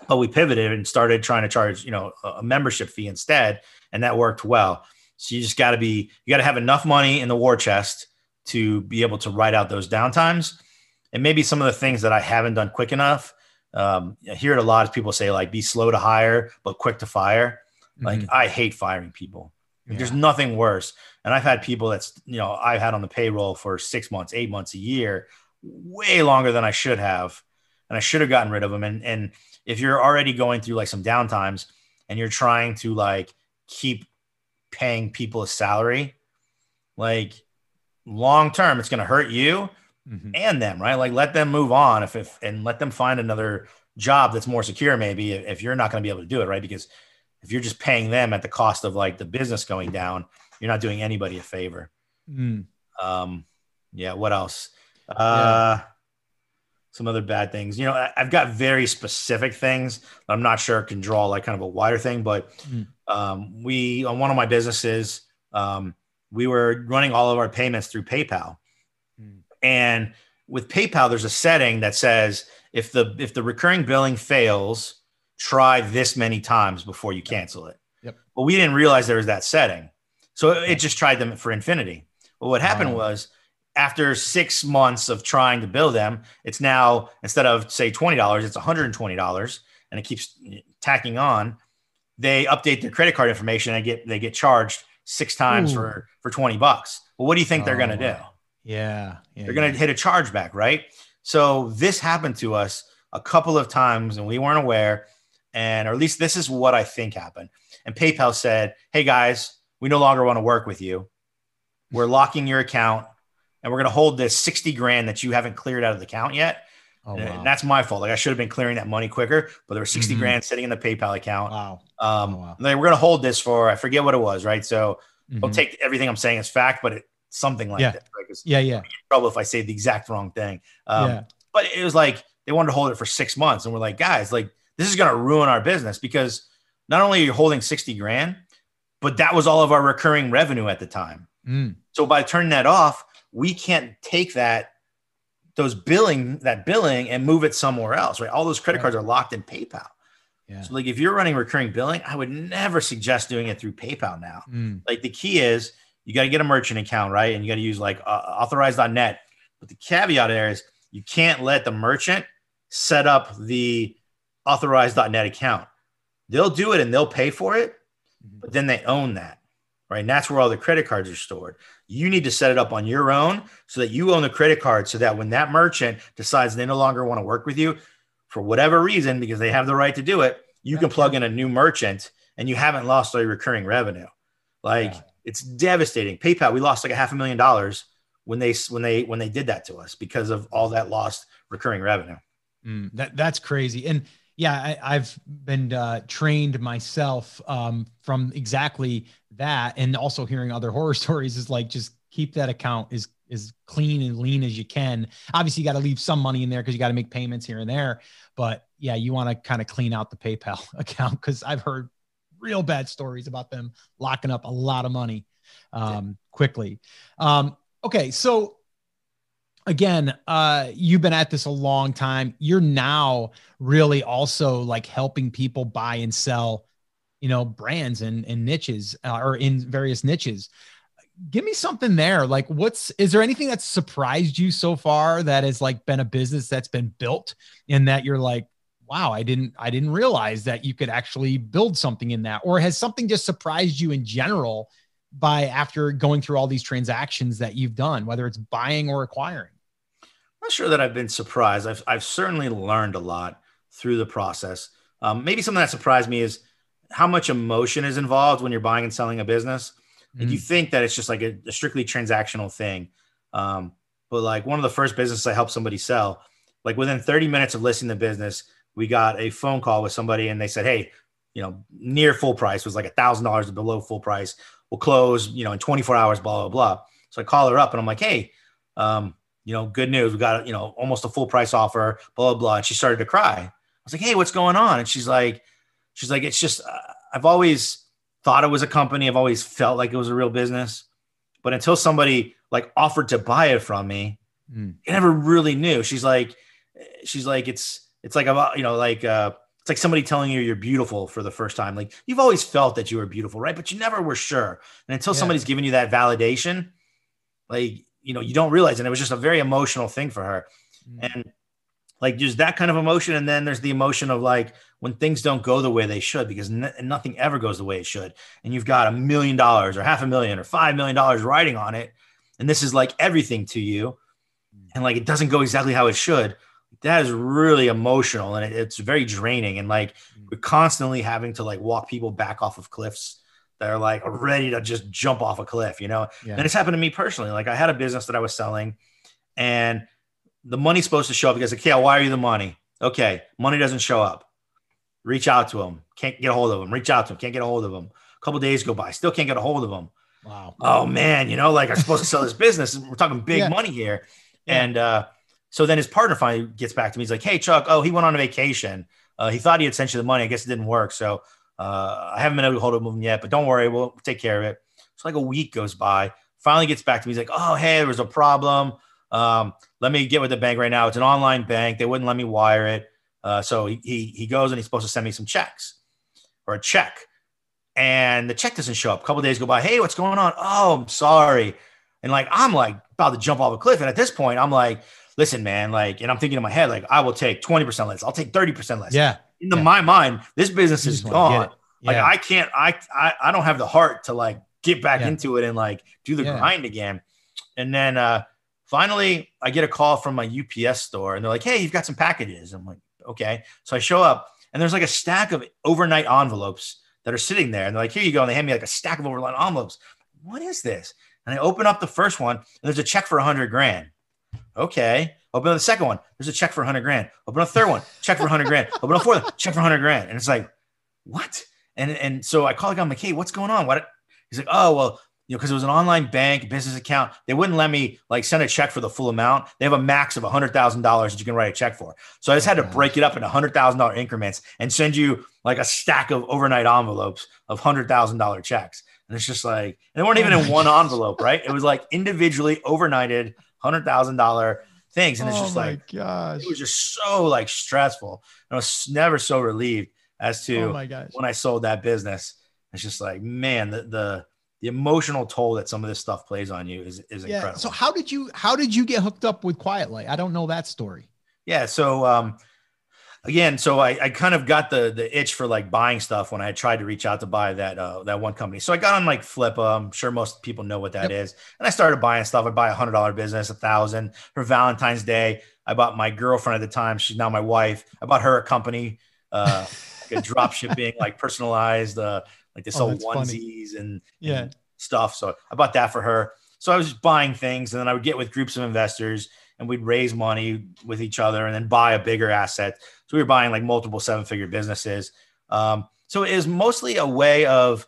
[0.08, 3.62] But we pivoted and started trying to charge, you know, a membership fee instead.
[3.92, 4.84] And that worked well.
[5.16, 7.56] So you just got to be, you got to have enough money in the war
[7.56, 8.06] chest
[8.46, 10.60] to be able to ride out those downtimes.
[11.12, 13.34] And maybe some of the things that I haven't done quick enough.
[13.74, 16.78] Um, I hear it a lot of people say, like, be slow to hire, but
[16.78, 17.60] quick to fire.
[18.00, 18.30] Like, mm-hmm.
[18.32, 19.52] I hate firing people.
[19.88, 19.98] Yeah.
[19.98, 20.92] There's nothing worse.
[21.24, 24.32] And I've had people that's, you know, I've had on the payroll for six months,
[24.34, 25.26] eight months, a year,
[25.62, 27.42] way longer than I should have.
[27.88, 28.84] And I should have gotten rid of them.
[28.84, 29.32] And, and
[29.66, 31.66] if you're already going through like some downtimes
[32.08, 33.34] and you're trying to like
[33.66, 34.04] keep
[34.70, 36.14] paying people a salary,
[36.96, 37.34] like
[38.06, 39.68] long term, it's going to hurt you
[40.08, 40.30] mm-hmm.
[40.34, 40.94] and them, right?
[40.94, 43.66] Like let them move on if, if, and let them find another
[43.98, 46.48] job that's more secure, maybe if you're not going to be able to do it,
[46.48, 46.62] right?
[46.62, 46.88] Because
[47.42, 50.26] if you're just paying them at the cost of like the business going down,
[50.60, 51.90] you're not doing anybody a favor.
[52.30, 52.66] Mm.
[53.00, 53.44] Um,
[53.92, 54.12] yeah.
[54.12, 54.70] What else?
[55.08, 55.82] Uh, yeah.
[56.92, 57.78] Some other bad things.
[57.78, 60.00] You know, I, have got very specific things.
[60.28, 62.86] I'm not sure I can draw like kind of a wider thing, but mm.
[63.08, 65.22] um, we on one of my businesses,
[65.52, 65.94] um,
[66.32, 68.56] we were running all of our payments through PayPal,
[69.20, 69.38] mm.
[69.62, 70.14] and
[70.48, 74.99] with PayPal, there's a setting that says if the if the recurring billing fails,
[75.40, 77.78] try this many times before you cancel it.
[78.02, 78.16] Yep.
[78.36, 79.88] But we didn't realize there was that setting.
[80.34, 82.06] So it just tried them for infinity.
[82.38, 83.28] Well, what happened was
[83.74, 88.56] after six months of trying to bill them, it's now instead of say $20, it's
[88.56, 89.58] $120
[89.90, 90.38] and it keeps
[90.80, 91.56] tacking on.
[92.18, 95.76] They update their credit card information and get they get charged six times Ooh.
[95.76, 97.00] for for 20 bucks.
[97.16, 98.04] Well, what do you think oh, they're gonna oh, do?
[98.04, 99.16] Yeah.
[99.34, 99.72] yeah they're gonna yeah.
[99.72, 100.84] hit a chargeback, right?
[101.22, 105.06] So this happened to us a couple of times and we weren't aware
[105.54, 107.48] and or at least this is what I think happened.
[107.84, 111.08] And PayPal said, "Hey guys, we no longer want to work with you.
[111.92, 113.06] We're locking your account,
[113.62, 116.06] and we're going to hold this sixty grand that you haven't cleared out of the
[116.06, 116.64] account yet."
[117.04, 117.20] Oh, wow.
[117.20, 118.02] And that's my fault.
[118.02, 120.20] Like I should have been clearing that money quicker, but there was 60 mm-hmm.
[120.20, 121.52] grand sitting in the PayPal account.
[121.52, 121.80] Wow.
[121.98, 122.56] Um, oh, wow.
[122.60, 124.44] They were going to hold this for, I forget what it was.
[124.44, 124.64] Right.
[124.64, 125.40] So mm-hmm.
[125.40, 127.92] don't take everything I'm saying as fact, but it, something like yeah.
[127.92, 128.08] that.
[128.16, 128.38] Right?
[128.44, 128.58] Yeah.
[128.58, 128.82] Yeah.
[129.08, 130.60] trouble if I say the exact wrong thing.
[130.86, 131.22] Um, yeah.
[131.52, 133.64] But it was like, they wanted to hold it for six months.
[133.64, 136.48] And we're like, guys, like this is going to ruin our business because
[136.88, 138.34] not only are you holding 60 grand,
[139.02, 141.28] but that was all of our recurring revenue at the time.
[141.46, 141.76] Mm.
[141.92, 144.72] So by turning that off, we can't take that
[145.56, 148.30] those billing that billing and move it somewhere else, right?
[148.30, 148.82] All those credit right.
[148.82, 149.86] cards are locked in PayPal.
[150.48, 150.62] Yeah.
[150.62, 154.18] So like if you're running recurring billing, I would never suggest doing it through PayPal
[154.18, 154.44] now.
[154.50, 154.80] Mm.
[154.88, 155.72] Like the key is
[156.06, 157.34] you got to get a merchant account, right?
[157.34, 159.20] And you got to use like uh, authorize.net.
[159.60, 162.24] But the caveat there is you can't let the merchant
[162.70, 163.94] set up the
[164.46, 165.68] authorize.net account.
[166.28, 167.74] They'll do it and they'll pay for it,
[168.24, 168.40] mm-hmm.
[168.40, 169.38] but then they own that.
[169.88, 170.00] Right.
[170.00, 171.56] And that's where all the credit cards are stored.
[171.88, 174.60] You need to set it up on your own so that you own the credit
[174.60, 177.76] card so that when that merchant decides they no longer want to work with you
[178.28, 181.24] for whatever reason, because they have the right to do it, you can plug in
[181.24, 184.06] a new merchant and you haven't lost all your recurring revenue.
[184.62, 185.00] Like yeah.
[185.24, 186.18] it's devastating.
[186.18, 187.86] PayPal, we lost like a half a million dollars
[188.24, 191.26] when they when they when they did that to us because of all that lost
[191.50, 192.16] recurring revenue.
[192.64, 193.86] Mm, that that's crazy.
[193.86, 194.04] And
[194.40, 199.04] yeah, I, have been uh, trained myself um, from exactly
[199.36, 203.52] that, and also hearing other horror stories is like just keep that account as as
[203.66, 205.08] clean and lean as you can.
[205.34, 207.44] Obviously, you got to leave some money in there because you got to make payments
[207.44, 208.00] here and there.
[208.34, 211.90] But yeah, you want to kind of clean out the PayPal account because I've heard
[212.40, 215.26] real bad stories about them locking up a lot of money
[215.74, 216.80] um, quickly.
[217.18, 218.56] Um, okay, so
[219.66, 222.34] again, uh, you've been at this a long time.
[222.38, 226.66] You're now really also like helping people buy and sell,
[227.20, 230.48] you know, brands and, and niches uh, or in various niches.
[231.30, 232.26] Give me something there.
[232.26, 236.04] Like, what's is there anything that's surprised you so far that has like been a
[236.04, 237.34] business that's been built
[237.68, 238.46] and that you're like,
[238.86, 242.58] wow, I didn't I didn't realize that you could actually build something in that, or
[242.58, 244.70] has something just surprised you in general
[245.12, 249.50] by after going through all these transactions that you've done, whether it's buying or acquiring?
[250.02, 251.66] I'm not sure that I've been surprised.
[251.66, 253.40] I've, I've certainly learned a lot
[253.72, 254.70] through the process.
[255.02, 256.40] Um, maybe something that surprised me is
[256.90, 259.72] how much emotion is involved when you're buying and selling a business.
[260.18, 260.32] Like mm.
[260.32, 262.88] you think that it's just like a, a strictly transactional thing.
[263.32, 263.72] Um,
[264.10, 266.22] but like one of the first businesses I helped somebody sell,
[266.64, 268.44] like within 30 minutes of listing the business,
[268.74, 270.90] we got a phone call with somebody and they said, Hey,
[271.34, 274.34] you know, near full price was like a thousand dollars below full price.
[274.70, 276.82] We'll close, you know, in 24 hours, blah, blah, blah.
[277.10, 278.32] So I call her up and I'm like, Hey,
[278.76, 280.12] um, you know, good news.
[280.12, 282.56] We got, you know, almost a full price offer, blah, blah, blah.
[282.56, 283.34] And she started to cry.
[283.38, 283.52] I
[283.84, 284.78] was like, Hey, what's going on?
[284.78, 285.42] And she's like,
[285.94, 287.84] she's like, it's just, uh, I've always
[288.22, 289.08] thought it was a company.
[289.08, 290.84] I've always felt like it was a real business,
[291.42, 294.18] but until somebody like offered to buy it from me,
[294.54, 294.74] mm.
[294.86, 295.82] I never really knew.
[295.82, 296.36] She's like,
[297.04, 300.40] she's like, it's, it's like about, you know, like, uh, it's like somebody telling you
[300.40, 301.76] you're beautiful for the first time.
[301.76, 303.54] Like you've always felt that you were beautiful, right?
[303.54, 304.60] But you never were sure.
[304.88, 305.18] And until yeah.
[305.18, 306.70] somebody's giving you that validation,
[307.48, 308.80] like, you know, you don't realize.
[308.80, 310.46] And it was just a very emotional thing for her.
[310.90, 311.14] Mm.
[311.14, 311.32] And
[312.00, 313.14] like, there's that kind of emotion.
[313.14, 316.26] And then there's the emotion of like when things don't go the way they should,
[316.26, 318.14] because nothing ever goes the way it should.
[318.42, 321.74] And you've got a million dollars or half a million or $5 million riding on
[321.74, 321.92] it.
[322.38, 323.98] And this is like everything to you.
[324.56, 324.68] Mm.
[324.76, 326.36] And like, it doesn't go exactly how it should
[326.82, 330.26] that is really emotional and it, it's very draining and like mm.
[330.30, 333.20] we're constantly having to like walk people back off of cliffs
[333.58, 336.08] that are like ready to just jump off a cliff you know?
[336.24, 336.34] Yeah.
[336.34, 338.76] and it's happened to me personally like i had a business that i was selling
[339.36, 339.86] and
[340.44, 342.56] the money's supposed to show up because okay i'll wire you the money?
[342.82, 344.26] Okay money doesn't show up.
[345.04, 347.32] Reach out to him can't get a hold of him reach out to him can't
[347.32, 349.64] get a hold of him a couple days go by still can't get a hold
[349.64, 349.90] of him
[350.24, 350.54] wow.
[350.60, 352.78] Oh man you know like i'm supposed to sell this business.
[352.78, 353.48] We're talking big yeah.
[353.48, 354.06] money here
[354.46, 354.62] yeah.
[354.62, 355.06] and uh
[355.50, 357.02] so then his partner finally gets back to me.
[357.02, 357.66] He's like, "Hey, Chuck.
[357.68, 358.86] Oh, he went on a vacation.
[359.18, 360.24] Uh, he thought he had sent you the money.
[360.24, 360.92] I guess it didn't work.
[360.92, 361.22] So
[361.58, 363.20] uh, I haven't been able to hold of him yet.
[363.20, 364.58] But don't worry, we'll take care of it."
[364.96, 366.12] So like a week goes by.
[366.38, 367.12] Finally gets back to me.
[367.12, 368.72] He's like, "Oh, hey, there was a problem.
[369.10, 370.86] Um, let me get with the bank right now.
[370.86, 371.78] It's an online bank.
[371.78, 372.88] They wouldn't let me wire it.
[373.22, 375.80] Uh, so he, he he goes and he's supposed to send me some checks
[376.46, 377.00] or a check,
[377.76, 379.02] and the check doesn't show up.
[379.02, 379.60] A couple days go by.
[379.60, 380.32] Hey, what's going on?
[380.36, 381.54] Oh, I'm sorry.
[382.02, 383.80] And like I'm like about to jump off a cliff.
[383.80, 384.82] And at this point, I'm like,
[385.16, 388.02] listen, man, like, and I'm thinking in my head, like, I will take 20% less.
[388.02, 388.94] I'll take 30% less.
[388.94, 389.16] Yeah.
[389.40, 389.62] In the, yeah.
[389.62, 391.50] my mind, this business is gone.
[391.82, 391.92] Yeah.
[391.92, 395.08] Like, I can't, I, I, I don't have the heart to like get back yeah.
[395.08, 397.00] into it and like do the grind again.
[397.56, 398.24] And then, uh,
[398.70, 401.84] finally I get a call from my UPS store and they're like, Hey, you've got
[401.84, 402.52] some packages.
[402.52, 403.42] I'm like, okay.
[403.64, 407.50] So I show up and there's like a stack of overnight envelopes that are sitting
[407.50, 407.66] there.
[407.66, 408.22] And they're like, here you go.
[408.22, 409.78] And they hand me like a stack of overnight envelopes.
[410.22, 410.94] What is this?
[411.26, 413.90] And I open up the first one and there's a check for a hundred grand.
[414.56, 415.14] Okay.
[415.32, 415.98] Open up the second one.
[416.18, 417.10] There's a check for 100 grand.
[417.26, 417.82] Open up a third one.
[418.00, 418.68] Check for 100 grand.
[418.82, 419.36] Open a fourth.
[419.36, 420.08] Check for 100 grand.
[420.08, 420.50] And it's like,
[421.04, 421.44] what?
[421.76, 422.82] And and so I call the guy.
[422.82, 423.66] I'm like, hey, what's going on?
[423.66, 423.86] What?
[424.30, 427.12] He's like, oh well, you know, because it was an online bank business account.
[427.28, 429.48] They wouldn't let me like send a check for the full amount.
[429.58, 431.94] They have a max of hundred thousand dollars that you can write a check for.
[432.18, 434.96] So I just had to break it up into hundred thousand dollar increments and send
[434.96, 438.82] you like a stack of overnight envelopes of hundred thousand dollar checks.
[439.08, 441.40] And it's just like, and they weren't even in one envelope, right?
[441.44, 446.42] It was like individually overnighted hundred thousand dollar things, and it's oh just like, gosh,
[446.42, 448.22] it was just so like stressful.
[448.50, 452.34] And I was never so relieved as to oh my when I sold that business.
[452.72, 454.26] It's just like, man, the the
[454.60, 457.36] the emotional toll that some of this stuff plays on you is is yeah.
[457.36, 457.60] incredible.
[457.60, 460.08] So how did you how did you get hooked up with Quiet Light?
[460.08, 461.08] I don't know that story.
[461.46, 462.36] Yeah, so um,
[463.24, 466.40] again, so I, I kind of got the the itch for like buying stuff when
[466.40, 468.60] I tried to reach out to buy that uh, that one company.
[468.60, 469.76] So I got on like Flippa.
[469.76, 471.24] I'm sure most people know what that yep.
[471.24, 472.46] is, And I started buying stuff.
[472.46, 475.42] I buy a hundred dollar business, a thousand for Valentine's Day.
[475.66, 476.98] I bought my girlfriend at the time.
[476.98, 477.84] She's now my wife.
[478.02, 478.98] I bought her a company,
[479.30, 479.66] uh,
[480.10, 482.22] like a drop shipping, like personalized, uh,
[482.56, 484.42] like this oh, old onesies and, yeah.
[484.42, 485.14] and stuff.
[485.14, 486.32] So I bought that for her.
[486.58, 489.28] So I was just buying things, and then I would get with groups of investors,
[489.60, 493.24] and we'd raise money with each other, and then buy a bigger asset so we
[493.24, 495.10] were buying like multiple seven figure businesses.
[495.48, 497.84] Um, so it is mostly a way of,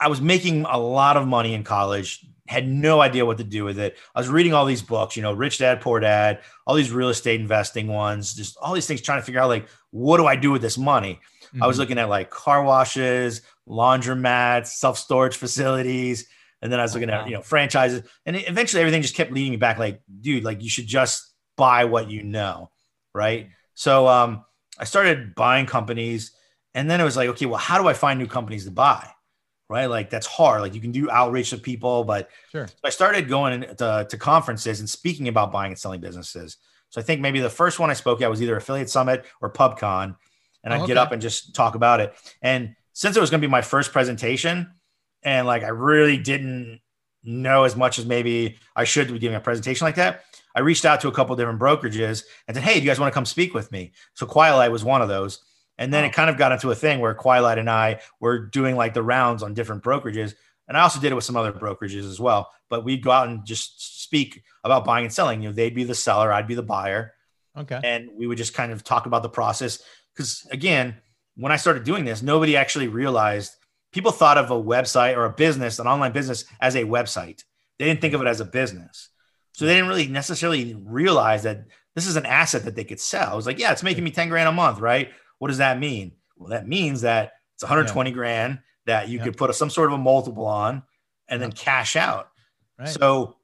[0.00, 3.62] I was making a lot of money in college, had no idea what to do
[3.64, 3.98] with it.
[4.14, 7.10] I was reading all these books, you know, Rich Dad, Poor Dad, all these real
[7.10, 10.34] estate investing ones, just all these things trying to figure out like, what do I
[10.34, 11.20] do with this money?
[11.48, 11.62] Mm-hmm.
[11.62, 11.80] I was mm-hmm.
[11.82, 16.26] looking at like car washes, laundromats, self storage facilities.
[16.62, 18.02] And then I was looking at, you know, franchises.
[18.24, 21.84] And eventually everything just kept leading me back like, dude, like you should just buy
[21.84, 22.70] what you know.
[23.14, 23.50] Right.
[23.74, 24.44] So um,
[24.78, 26.32] I started buying companies,
[26.74, 29.08] and then it was like, okay, well, how do I find new companies to buy?
[29.68, 30.60] Right, like that's hard.
[30.60, 32.68] Like you can do outreach to people, but sure.
[32.68, 36.56] So I started going to, to conferences and speaking about buying and selling businesses.
[36.90, 39.52] So I think maybe the first one I spoke at was either Affiliate Summit or
[39.52, 40.14] PubCon,
[40.62, 40.90] and I'd oh, okay.
[40.90, 42.14] get up and just talk about it.
[42.42, 44.70] And since it was going to be my first presentation,
[45.26, 46.80] and like I really didn't
[47.24, 50.22] know as much as maybe I should be giving a presentation like that,
[50.54, 53.12] I reached out to a couple different brokerages and said, Hey, do you guys want
[53.12, 53.92] to come speak with me?
[54.14, 55.40] So Quiet was one of those.
[55.78, 58.76] And then it kind of got into a thing where Quiet and I were doing
[58.76, 60.34] like the rounds on different brokerages.
[60.68, 62.50] And I also did it with some other brokerages as well.
[62.70, 65.42] But we'd go out and just speak about buying and selling.
[65.42, 67.12] You know, they'd be the seller, I'd be the buyer.
[67.56, 67.80] Okay.
[67.82, 69.82] And we would just kind of talk about the process.
[70.14, 70.96] Because again,
[71.36, 73.52] when I started doing this, nobody actually realized
[73.96, 77.44] people thought of a website or a business, an online business, as a website.
[77.78, 79.08] They didn't think of it as a business.
[79.52, 83.32] So they didn't really necessarily realize that this is an asset that they could sell.
[83.32, 85.12] I was like, yeah, it's making me 10 grand a month, right?
[85.38, 86.12] What does that mean?
[86.36, 88.14] Well, that means that it's 120 yeah.
[88.14, 89.24] grand that you yeah.
[89.24, 90.82] could put a, some sort of a multiple on
[91.26, 92.28] and then cash out.
[92.78, 92.88] Right.
[92.88, 93.36] So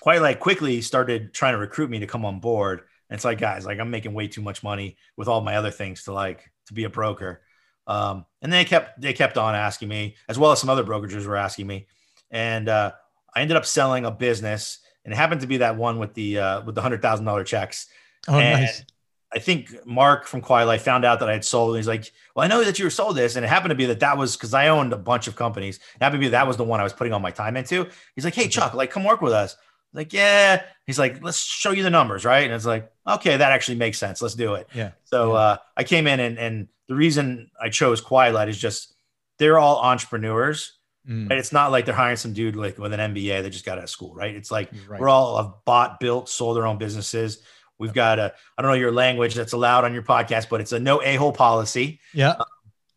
[0.00, 2.80] Quiet Light quickly started trying to recruit me to come on board.
[3.08, 5.70] And it's like, guys, like I'm making way too much money with all my other
[5.70, 7.42] things to like to be a broker.
[7.86, 11.26] Um, and they kept they kept on asking me, as well as some other brokerages
[11.26, 11.86] were asking me.
[12.30, 12.92] And uh,
[13.34, 16.38] I ended up selling a business and it happened to be that one with the
[16.38, 17.86] uh, with the hundred thousand dollar checks.
[18.26, 18.84] Oh, and nice.
[19.32, 21.70] I think Mark from Quiet Light found out that I had sold.
[21.70, 23.76] And he's like, "Well, I know that you were sold this," and it happened to
[23.76, 25.76] be that that was because I owned a bunch of companies.
[25.76, 27.88] It happened to be that was the one I was putting all my time into.
[28.14, 29.56] He's like, "Hey, Chuck, like, come work with us."
[29.94, 30.62] Like, yeah.
[30.86, 33.96] He's like, "Let's show you the numbers, right?" And it's like, "Okay, that actually makes
[33.96, 34.20] sense.
[34.20, 34.90] Let's do it." Yeah.
[35.04, 35.38] So yeah.
[35.38, 38.94] Uh, I came in, and and the reason I chose Quiet Light is just
[39.38, 40.78] they're all entrepreneurs
[41.08, 41.28] Mm.
[41.28, 41.38] Right?
[41.38, 43.84] It's not like they're hiring some dude like with an MBA that just got out
[43.84, 44.34] of school, right?
[44.34, 45.00] It's like right.
[45.00, 47.42] we're all have bought, built, sold our own businesses.
[47.78, 50.72] We've got a I don't know your language that's allowed on your podcast, but it's
[50.72, 52.00] a no a hole policy.
[52.14, 52.30] Yeah.
[52.30, 52.44] Um,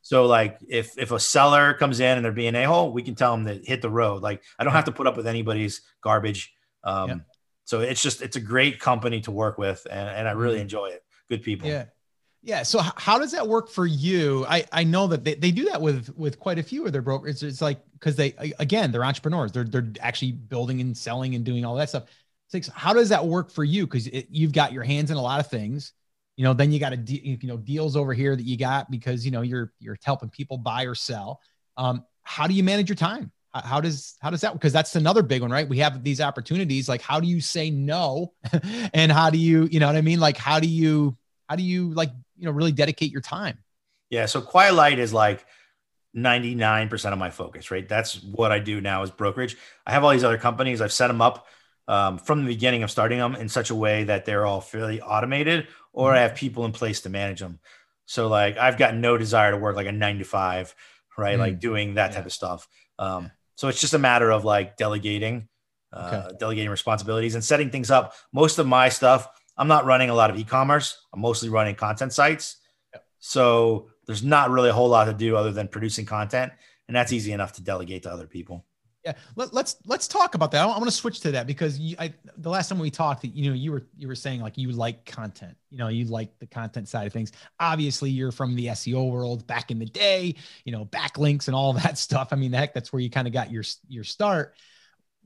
[0.02, 3.16] so like if if a seller comes in and they're being a hole, we can
[3.16, 4.22] tell them to hit the road.
[4.22, 6.54] Like I don't have to put up with anybody's garbage.
[6.88, 7.16] Um, yeah.
[7.66, 10.62] So it's just it's a great company to work with, and, and I really mm.
[10.62, 11.04] enjoy it.
[11.28, 11.68] Good people.
[11.68, 11.86] Yeah.
[12.42, 12.64] Yeah.
[12.64, 14.46] So how does that work for you?
[14.48, 17.02] I, I know that they, they do that with with quite a few of their
[17.02, 17.44] brokers.
[17.44, 19.52] It's like because they again they're entrepreneurs.
[19.52, 22.06] They're they're actually building and selling and doing all that stuff.
[22.54, 23.86] Like, how does that work for you?
[23.86, 25.92] Because you've got your hands in a lot of things.
[26.38, 28.90] You know, then you got a de- you know deals over here that you got
[28.90, 31.42] because you know you're you're helping people buy or sell.
[31.76, 33.32] Um, how do you manage your time?
[33.54, 34.54] How does how does that?
[34.54, 35.68] Because that's another big one, right?
[35.68, 36.88] We have these opportunities.
[36.88, 38.34] Like, how do you say no,
[38.94, 40.20] and how do you you know what I mean?
[40.20, 41.18] Like, how do you
[41.50, 43.58] how do you like you know really dedicate your time
[44.10, 45.46] yeah so quiet light is like
[46.16, 50.12] 99% of my focus right that's what i do now is brokerage i have all
[50.12, 51.48] these other companies i've set them up
[51.90, 55.02] um, from the beginning of starting them in such a way that they're all fairly
[55.02, 57.60] automated or i have people in place to manage them
[58.06, 60.74] so like i've got no desire to work like a nine to five
[61.18, 62.18] right mm like doing that yeah.
[62.18, 62.68] type of stuff
[63.00, 63.30] um, yeah.
[63.58, 65.50] So it's just a matter of like delegating
[65.92, 66.38] uh, okay.
[66.40, 70.30] delegating responsibilities and setting things up most of my stuff I'm not running a lot
[70.30, 71.06] of e-commerce.
[71.14, 72.58] I'm mostly running content sites.
[72.94, 73.04] Yep.
[73.20, 76.54] So there's not really a whole lot to do other than producing content,
[76.88, 78.66] and that's easy enough to delegate to other people.
[79.08, 80.64] Yeah, Let, us let's, let's talk about that.
[80.64, 83.50] I want to switch to that because you, I, the last time we talked, you
[83.50, 85.56] know, you were you were saying like you like content.
[85.70, 87.32] You know, you like the content side of things.
[87.60, 90.36] Obviously, you're from the SEO world back in the day.
[90.66, 92.30] You know, backlinks and all that stuff.
[92.32, 94.54] I mean, heck, that's where you kind of got your your start.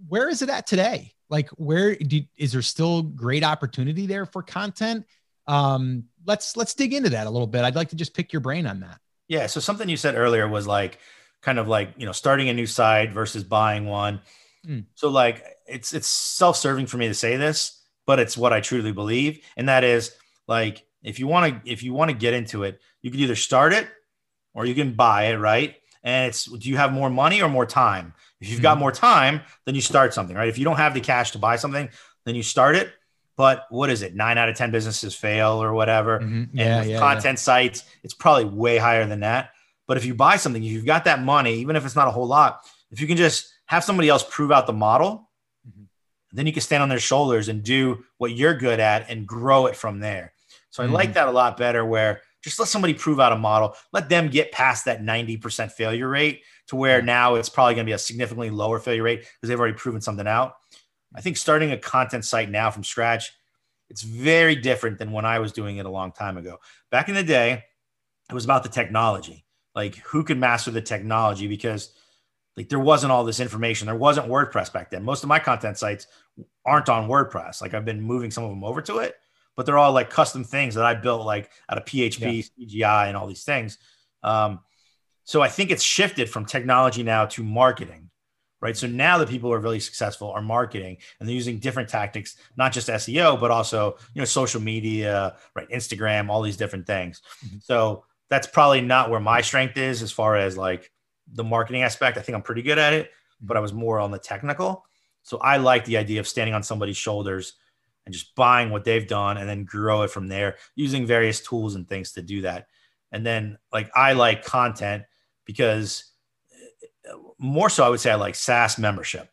[0.07, 1.13] Where is it at today?
[1.31, 5.05] like where do, is there still great opportunity there for content
[5.47, 8.41] um let's let's dig into that a little bit i'd like to just pick your
[8.41, 10.99] brain on that yeah so something you said earlier was like
[11.41, 14.21] kind of like you know starting a new side versus buying one
[14.65, 14.83] mm.
[14.95, 18.91] so like it's it's self-serving for me to say this but it's what i truly
[18.91, 20.11] believe and that is
[20.47, 23.35] like if you want to if you want to get into it you can either
[23.35, 23.87] start it
[24.53, 27.65] or you can buy it right and it's do you have more money or more
[27.65, 28.79] time if you've got mm-hmm.
[28.81, 30.49] more time, then you start something, right?
[30.49, 31.89] If you don't have the cash to buy something,
[32.25, 32.91] then you start it.
[33.37, 34.15] But what is it?
[34.15, 36.19] Nine out of 10 businesses fail or whatever.
[36.19, 36.57] Mm-hmm.
[36.57, 37.43] Yeah, yeah, content yeah.
[37.43, 39.51] sites, it's probably way higher than that.
[39.87, 42.11] But if you buy something, if you've got that money, even if it's not a
[42.11, 45.29] whole lot, if you can just have somebody else prove out the model,
[45.67, 45.83] mm-hmm.
[46.31, 49.65] then you can stand on their shoulders and do what you're good at and grow
[49.65, 50.33] it from there.
[50.69, 50.95] So I mm-hmm.
[50.95, 54.29] like that a lot better where just let somebody prove out a model, let them
[54.29, 57.99] get past that 90% failure rate to where now it's probably going to be a
[57.99, 60.55] significantly lower failure rate because they've already proven something out.
[61.13, 63.31] I think starting a content site now from scratch,
[63.89, 66.59] it's very different than when I was doing it a long time ago.
[66.89, 67.63] Back in the day,
[68.29, 69.43] it was about the technology.
[69.75, 71.91] Like who could master the technology because
[72.57, 73.85] like there wasn't all this information.
[73.85, 75.03] There wasn't WordPress back then.
[75.03, 76.07] Most of my content sites
[76.65, 77.61] aren't on WordPress.
[77.61, 79.15] Like I've been moving some of them over to it,
[79.55, 82.65] but they're all like custom things that I built like out of PHP, yeah.
[82.65, 83.77] CGI, and all these things.
[84.23, 84.59] Um,
[85.23, 88.09] so I think it's shifted from technology now to marketing,
[88.59, 88.75] right?
[88.75, 92.35] So now the people who are really successful are marketing and they're using different tactics,
[92.57, 95.69] not just SEO, but also, you know, social media, right?
[95.69, 97.21] Instagram, all these different things.
[97.45, 97.57] Mm-hmm.
[97.61, 100.89] So that's probably not where my strength is as far as like
[101.33, 102.17] the marketing aspect.
[102.17, 103.45] I think I'm pretty good at it, mm-hmm.
[103.45, 104.85] but I was more on the technical.
[105.21, 107.55] So I like the idea of standing on somebody's shoulders
[108.05, 111.75] and just buying what they've done and then grow it from there using various tools
[111.75, 112.67] and things to do that.
[113.11, 115.03] And then like I like content
[115.45, 116.05] because
[117.07, 119.23] uh, more so, I would say I like SaaS membership.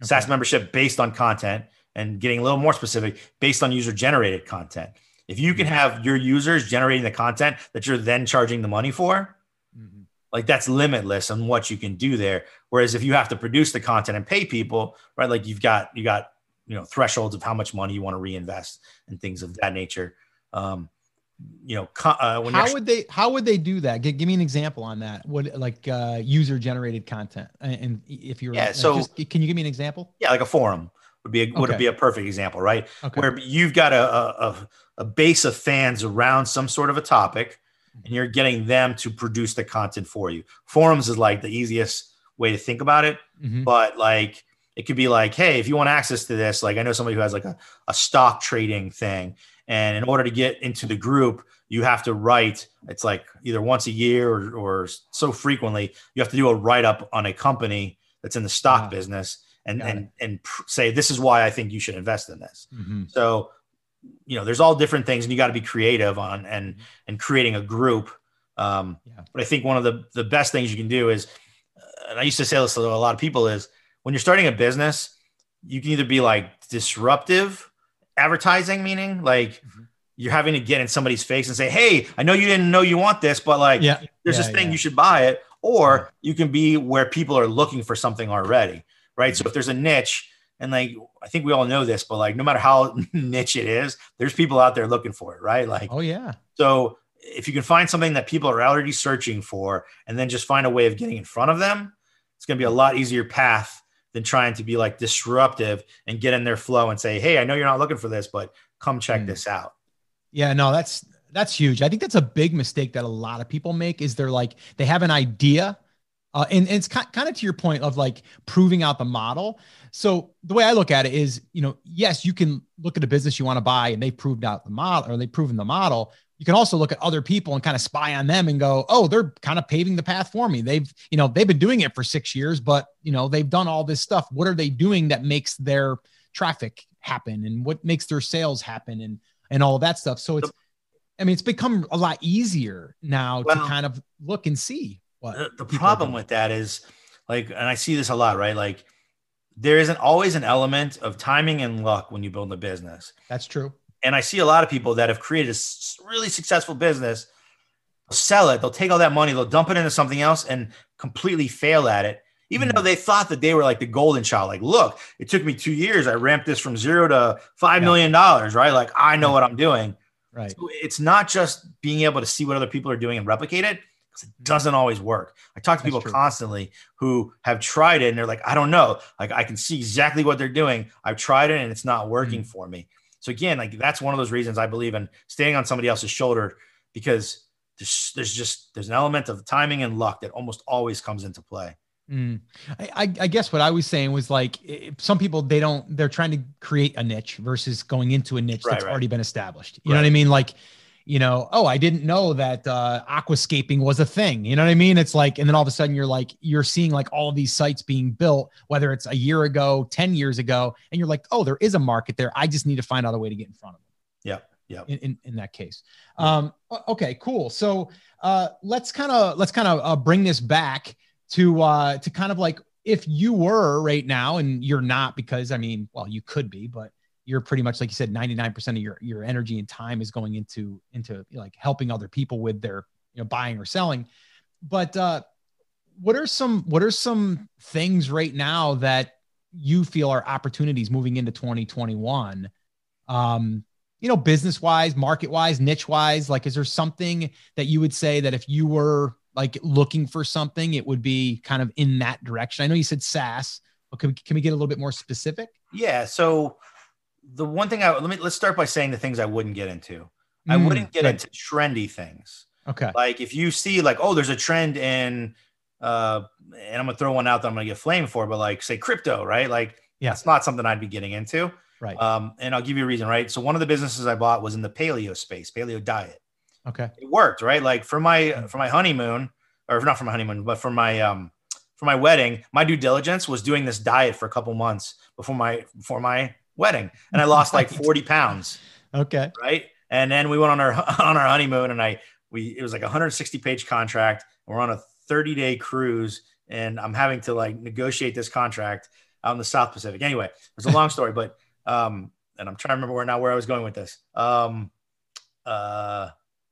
[0.00, 0.06] Okay.
[0.06, 1.64] SaaS membership based on content
[1.96, 4.90] and getting a little more specific based on user generated content.
[5.28, 8.90] If you can have your users generating the content that you're then charging the money
[8.92, 9.36] for,
[9.76, 10.02] mm-hmm.
[10.32, 12.44] like that's limitless on what you can do there.
[12.70, 15.28] Whereas if you have to produce the content and pay people, right?
[15.28, 16.30] Like you've got you got
[16.66, 19.72] you know thresholds of how much money you want to reinvest and things of that
[19.72, 20.14] nature.
[20.52, 20.88] Um,
[21.64, 24.02] you know, uh, when how would they how would they do that?
[24.02, 25.26] Give, give me an example on that.
[25.26, 29.56] What like uh, user generated content, and if you're yeah, so just, can you give
[29.56, 30.14] me an example?
[30.20, 30.90] Yeah, like a forum
[31.26, 31.60] would be a, okay.
[31.60, 32.86] would be a perfect example, right?
[33.02, 33.20] Okay.
[33.20, 34.68] Where you've got a, a
[34.98, 37.60] a base of fans around some sort of a topic,
[38.04, 40.44] and you're getting them to produce the content for you.
[40.64, 43.64] Forums is like the easiest way to think about it, mm-hmm.
[43.64, 46.82] but like it could be like, hey, if you want access to this, like I
[46.82, 47.56] know somebody who has like a,
[47.88, 49.36] a stock trading thing
[49.68, 53.60] and in order to get into the group, you have to write, it's like either
[53.60, 57.26] once a year or, or so frequently, you have to do a write up on
[57.26, 58.88] a company that's in the stock wow.
[58.88, 62.38] business and, and, and pr- say, this is why I think you should invest in
[62.38, 62.68] this.
[62.74, 63.04] Mm-hmm.
[63.08, 63.50] So,
[64.26, 67.18] you know, there's all different things and you got to be creative on and, and
[67.18, 68.10] creating a group.
[68.56, 69.24] Um, yeah.
[69.32, 71.26] But I think one of the, the best things you can do is,
[71.76, 73.68] uh, and I used to say this to a lot of people is
[74.02, 75.16] when you're starting a business,
[75.66, 77.70] you can either be like disruptive
[78.16, 79.82] advertising meaning like mm-hmm.
[80.16, 82.80] you're having to get in somebody's face and say hey i know you didn't know
[82.80, 84.72] you want this but like yeah, there's yeah, this thing yeah.
[84.72, 88.84] you should buy it or you can be where people are looking for something already
[89.16, 89.42] right mm-hmm.
[89.42, 92.36] so if there's a niche and like i think we all know this but like
[92.36, 95.88] no matter how niche it is there's people out there looking for it right like
[95.92, 100.18] oh yeah so if you can find something that people are already searching for and
[100.18, 101.92] then just find a way of getting in front of them
[102.36, 103.82] it's going to be a lot easier path
[104.16, 107.44] than trying to be like disruptive and get in their flow and say, Hey, I
[107.44, 109.26] know you're not looking for this, but come check mm.
[109.26, 109.74] this out.
[110.32, 111.82] Yeah, no, that's that's huge.
[111.82, 114.54] I think that's a big mistake that a lot of people make is they're like
[114.78, 115.78] they have an idea
[116.36, 119.04] uh, and, and, it's kind, kind of to your point of like proving out the
[119.06, 119.58] model.
[119.90, 123.02] So the way I look at it is, you know, yes, you can look at
[123.02, 125.56] a business you want to buy and they've proved out the model or they've proven
[125.56, 128.48] the model, you can also look at other people and kind of spy on them
[128.48, 130.60] and go, oh, they're kind of paving the path for me.
[130.60, 133.66] They've, you know, they've been doing it for six years, but you know, they've done
[133.66, 134.26] all this stuff.
[134.30, 135.96] What are they doing that makes their
[136.34, 139.20] traffic happen and what makes their sales happen and
[139.50, 140.18] and all of that stuff.
[140.18, 140.52] So it's
[141.18, 145.00] I mean, it's become a lot easier now well, to kind of look and see
[145.26, 146.86] what the, the problem with that is
[147.28, 148.54] like, and I see this a lot, right?
[148.54, 148.84] Like
[149.56, 153.12] there isn't always an element of timing and luck when you build a business.
[153.28, 153.72] That's true.
[154.02, 157.26] And I see a lot of people that have created a really successful business,
[158.10, 160.68] sell it, they'll take all that money, they'll dump it into something else and
[160.98, 162.22] completely fail at it.
[162.50, 162.76] Even mm-hmm.
[162.76, 165.54] though they thought that they were like the golden child, like, look, it took me
[165.54, 166.06] two years.
[166.06, 167.86] I ramped this from zero to five yeah.
[167.86, 168.70] million dollars, right?
[168.72, 169.96] Like, I know what I'm doing.
[170.32, 170.52] Right.
[170.52, 173.64] So it's not just being able to see what other people are doing and replicate
[173.64, 173.80] it
[174.22, 175.36] it doesn't always work.
[175.56, 176.12] I talk to That's people true.
[176.12, 179.00] constantly who have tried it and they're like, I don't know.
[179.18, 180.90] Like, I can see exactly what they're doing.
[181.04, 182.48] I've tried it and it's not working mm-hmm.
[182.48, 182.88] for me.
[183.20, 186.10] So again, like that's one of those reasons I believe in staying on somebody else's
[186.10, 186.58] shoulder
[186.92, 187.44] because
[187.78, 191.42] there's, there's just there's an element of timing and luck that almost always comes into
[191.42, 191.76] play.
[192.10, 192.40] Mm.
[192.78, 194.60] I, I, guess what I was saying was like
[194.98, 198.62] some people they don't they're trying to create a niche versus going into a niche
[198.64, 198.90] right, that's right.
[198.92, 199.80] already been established.
[199.82, 199.96] You right.
[199.96, 200.28] know what I mean?
[200.28, 200.54] Like
[201.08, 204.44] you know, oh, I didn't know that uh, aquascaping was a thing.
[204.44, 204.98] You know what I mean?
[204.98, 207.52] It's like, and then all of a sudden you're like, you're seeing like all these
[207.52, 211.44] sites being built, whether it's a year ago, 10 years ago, and you're like, oh,
[211.44, 212.32] there is a market there.
[212.34, 213.92] I just need to find out a way to get in front of them.
[214.24, 214.38] Yeah.
[214.66, 214.82] Yeah.
[214.92, 215.84] In, in, in that case.
[216.18, 216.52] Um,
[216.88, 217.50] okay, cool.
[217.50, 217.88] So
[218.20, 220.96] uh, let's kind of, let's kind of uh, bring this back
[221.30, 225.52] to, uh, to kind of like, if you were right now and you're not, because
[225.52, 226.90] I mean, well, you could be, but
[227.26, 230.36] you're pretty much like you said 99% of your your energy and time is going
[230.36, 234.06] into into like helping other people with their you know buying or selling.
[234.62, 235.22] But uh
[236.00, 239.14] what are some what are some things right now that
[239.52, 242.50] you feel are opportunities moving into 2021
[243.08, 243.64] um
[244.00, 247.94] you know business wise market wise niche wise like is there something that you would
[247.94, 251.98] say that if you were like looking for something it would be kind of in
[251.98, 252.62] that direction?
[252.62, 253.60] I know you said saas
[253.90, 255.48] but can can we get a little bit more specific?
[255.72, 256.58] Yeah so
[257.34, 259.68] the one thing I let me let's start by saying the things I wouldn't get
[259.68, 260.08] into.
[260.48, 261.12] Mm, I wouldn't get right.
[261.14, 262.46] into trendy things.
[262.68, 262.90] Okay.
[262.94, 265.34] Like if you see like, oh, there's a trend in
[265.80, 266.22] uh
[266.58, 268.78] and I'm gonna throw one out that I'm gonna get flamed for, but like say
[268.78, 269.48] crypto, right?
[269.50, 271.52] Like yeah, it's not something I'd be getting into.
[271.80, 272.00] Right.
[272.00, 273.30] Um, and I'll give you a reason, right?
[273.30, 276.20] So one of the businesses I bought was in the paleo space, paleo diet.
[276.66, 276.90] Okay.
[276.98, 277.62] It worked, right?
[277.62, 278.50] Like for my mm.
[278.50, 279.30] for my honeymoon,
[279.68, 281.30] or not for my honeymoon, but for my um
[281.76, 285.34] for my wedding, my due diligence was doing this diet for a couple months before
[285.34, 288.58] my before my wedding and I lost like 40 pounds.
[288.94, 289.30] Okay.
[289.40, 289.66] Right.
[289.90, 292.00] And then we went on our on our honeymoon and I
[292.30, 294.24] we it was like a 160 page contract.
[294.46, 298.88] We're on a 30 day cruise and I'm having to like negotiate this contract
[299.24, 300.02] out in the South Pacific.
[300.02, 301.36] Anyway, it's a long story, but
[301.66, 303.98] um and I'm trying to remember where now where I was going with this.
[304.14, 304.70] Um
[305.44, 306.10] uh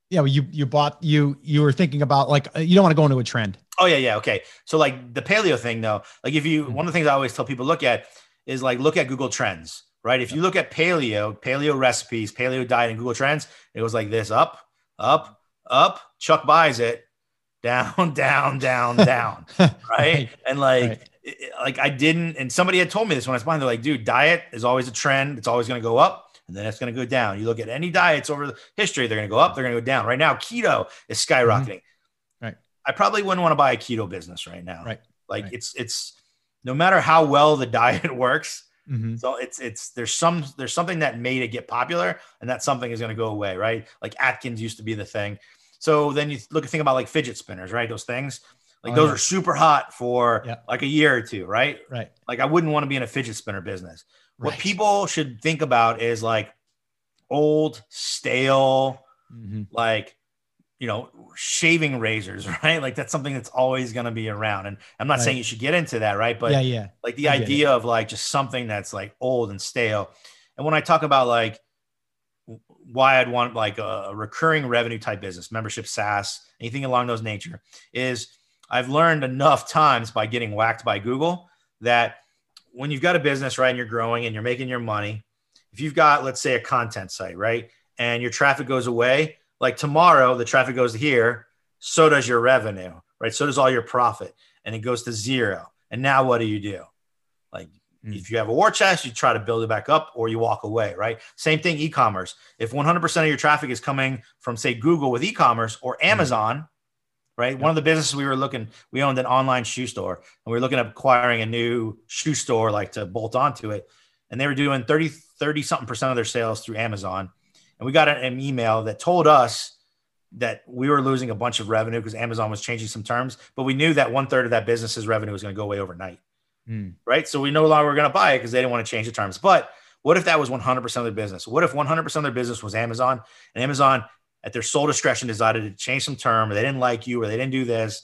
[0.09, 2.91] yeah, well, you you bought you you were thinking about like uh, you don't want
[2.91, 3.57] to go into a trend.
[3.79, 4.43] Oh yeah, yeah, okay.
[4.65, 6.73] So like the paleo thing though, like if you mm-hmm.
[6.73, 8.05] one of the things I always tell people look at
[8.45, 10.21] is like look at Google Trends, right?
[10.21, 14.09] If you look at paleo, paleo recipes, paleo diet, and Google Trends, it was like
[14.09, 14.57] this: up,
[14.97, 15.99] up, up.
[16.19, 17.03] Chuck buys it,
[17.63, 19.45] down, down, down, down,
[19.89, 20.29] right?
[20.47, 20.89] And like.
[20.89, 21.09] Right.
[21.27, 23.59] It, like I didn't, and somebody had told me this when I was buying.
[23.59, 25.39] They're like, "Dude, diet is always a trend.
[25.39, 27.39] It's always going to go up and then it's going to go down.
[27.39, 29.75] You look at any diets over the history, they're going to go up, they're going
[29.75, 30.05] to go down.
[30.05, 31.81] Right now, keto is skyrocketing.
[31.81, 32.45] Mm-hmm.
[32.45, 32.55] Right.
[32.85, 34.83] I probably wouldn't want to buy a keto business right now.
[34.85, 34.99] Right.
[35.27, 35.53] Like right.
[35.53, 36.13] it's it's
[36.63, 38.63] no matter how well the diet works.
[38.89, 39.15] Mm-hmm.
[39.17, 42.91] So it's it's there's some there's something that made it get popular, and that something
[42.91, 43.87] is going to go away, right?
[44.01, 45.39] Like Atkins used to be the thing.
[45.79, 47.89] So then you look at think about like fidget spinners, right?
[47.89, 48.41] Those things,
[48.83, 49.15] like oh, those yeah.
[49.15, 50.57] are super hot for yeah.
[50.67, 51.79] like a year or two, right?
[51.89, 52.11] Right.
[52.27, 54.05] Like I wouldn't want to be in a fidget spinner business.
[54.37, 54.51] Right.
[54.51, 56.53] What people should think about is like
[57.29, 59.63] old, stale, mm-hmm.
[59.71, 60.15] like
[60.79, 62.81] you know, shaving razors, right?
[62.81, 64.65] Like that's something that's always going to be around.
[64.65, 65.23] And I'm not right.
[65.23, 66.39] saying you should get into that, right?
[66.39, 66.87] But yeah, yeah.
[67.03, 70.09] Like the idea of like just something that's like old and stale.
[70.57, 71.59] And when I talk about like
[72.45, 77.61] why I'd want like a recurring revenue type business, membership, SaaS, anything along those nature,
[77.93, 78.27] is
[78.69, 81.49] I've learned enough times by getting whacked by Google
[81.81, 82.17] that
[82.71, 85.23] when you've got a business, right, and you're growing and you're making your money,
[85.71, 89.77] if you've got, let's say, a content site, right, and your traffic goes away, like
[89.77, 91.47] tomorrow, the traffic goes here,
[91.79, 93.33] so does your revenue, right?
[93.33, 94.33] So does all your profit,
[94.63, 95.71] and it goes to zero.
[95.91, 96.83] And now what do you do?
[97.53, 97.69] Like,
[98.05, 98.15] mm.
[98.15, 100.39] if you have a war chest, you try to build it back up or you
[100.39, 101.19] walk away, right?
[101.35, 102.35] Same thing, e commerce.
[102.59, 106.07] If 100% of your traffic is coming from, say, Google with e commerce or hmm.
[106.07, 106.67] Amazon, mm.
[107.37, 107.57] right?
[107.57, 110.53] One of the businesses we were looking, we owned an online shoe store and we
[110.53, 113.87] were looking at acquiring a new shoe store, like to bolt onto it.
[114.29, 117.29] And they were doing 30, 30 something percent of their sales through Amazon.
[117.79, 119.75] And we got an email that told us
[120.33, 123.63] that we were losing a bunch of revenue because Amazon was changing some terms, but
[123.63, 126.19] we knew that one third of that business's revenue was going to go away overnight.
[126.69, 126.95] Mm.
[127.05, 127.27] Right.
[127.27, 129.05] So we no longer were going to buy it because they didn't want to change
[129.05, 129.37] the terms.
[129.37, 129.69] But
[130.01, 131.47] what if that was 100% of their business?
[131.47, 133.21] What if 100% of their business was Amazon
[133.53, 134.03] and Amazon
[134.43, 137.27] at their sole discretion decided to change some term or they didn't like you or
[137.27, 138.03] they didn't do this?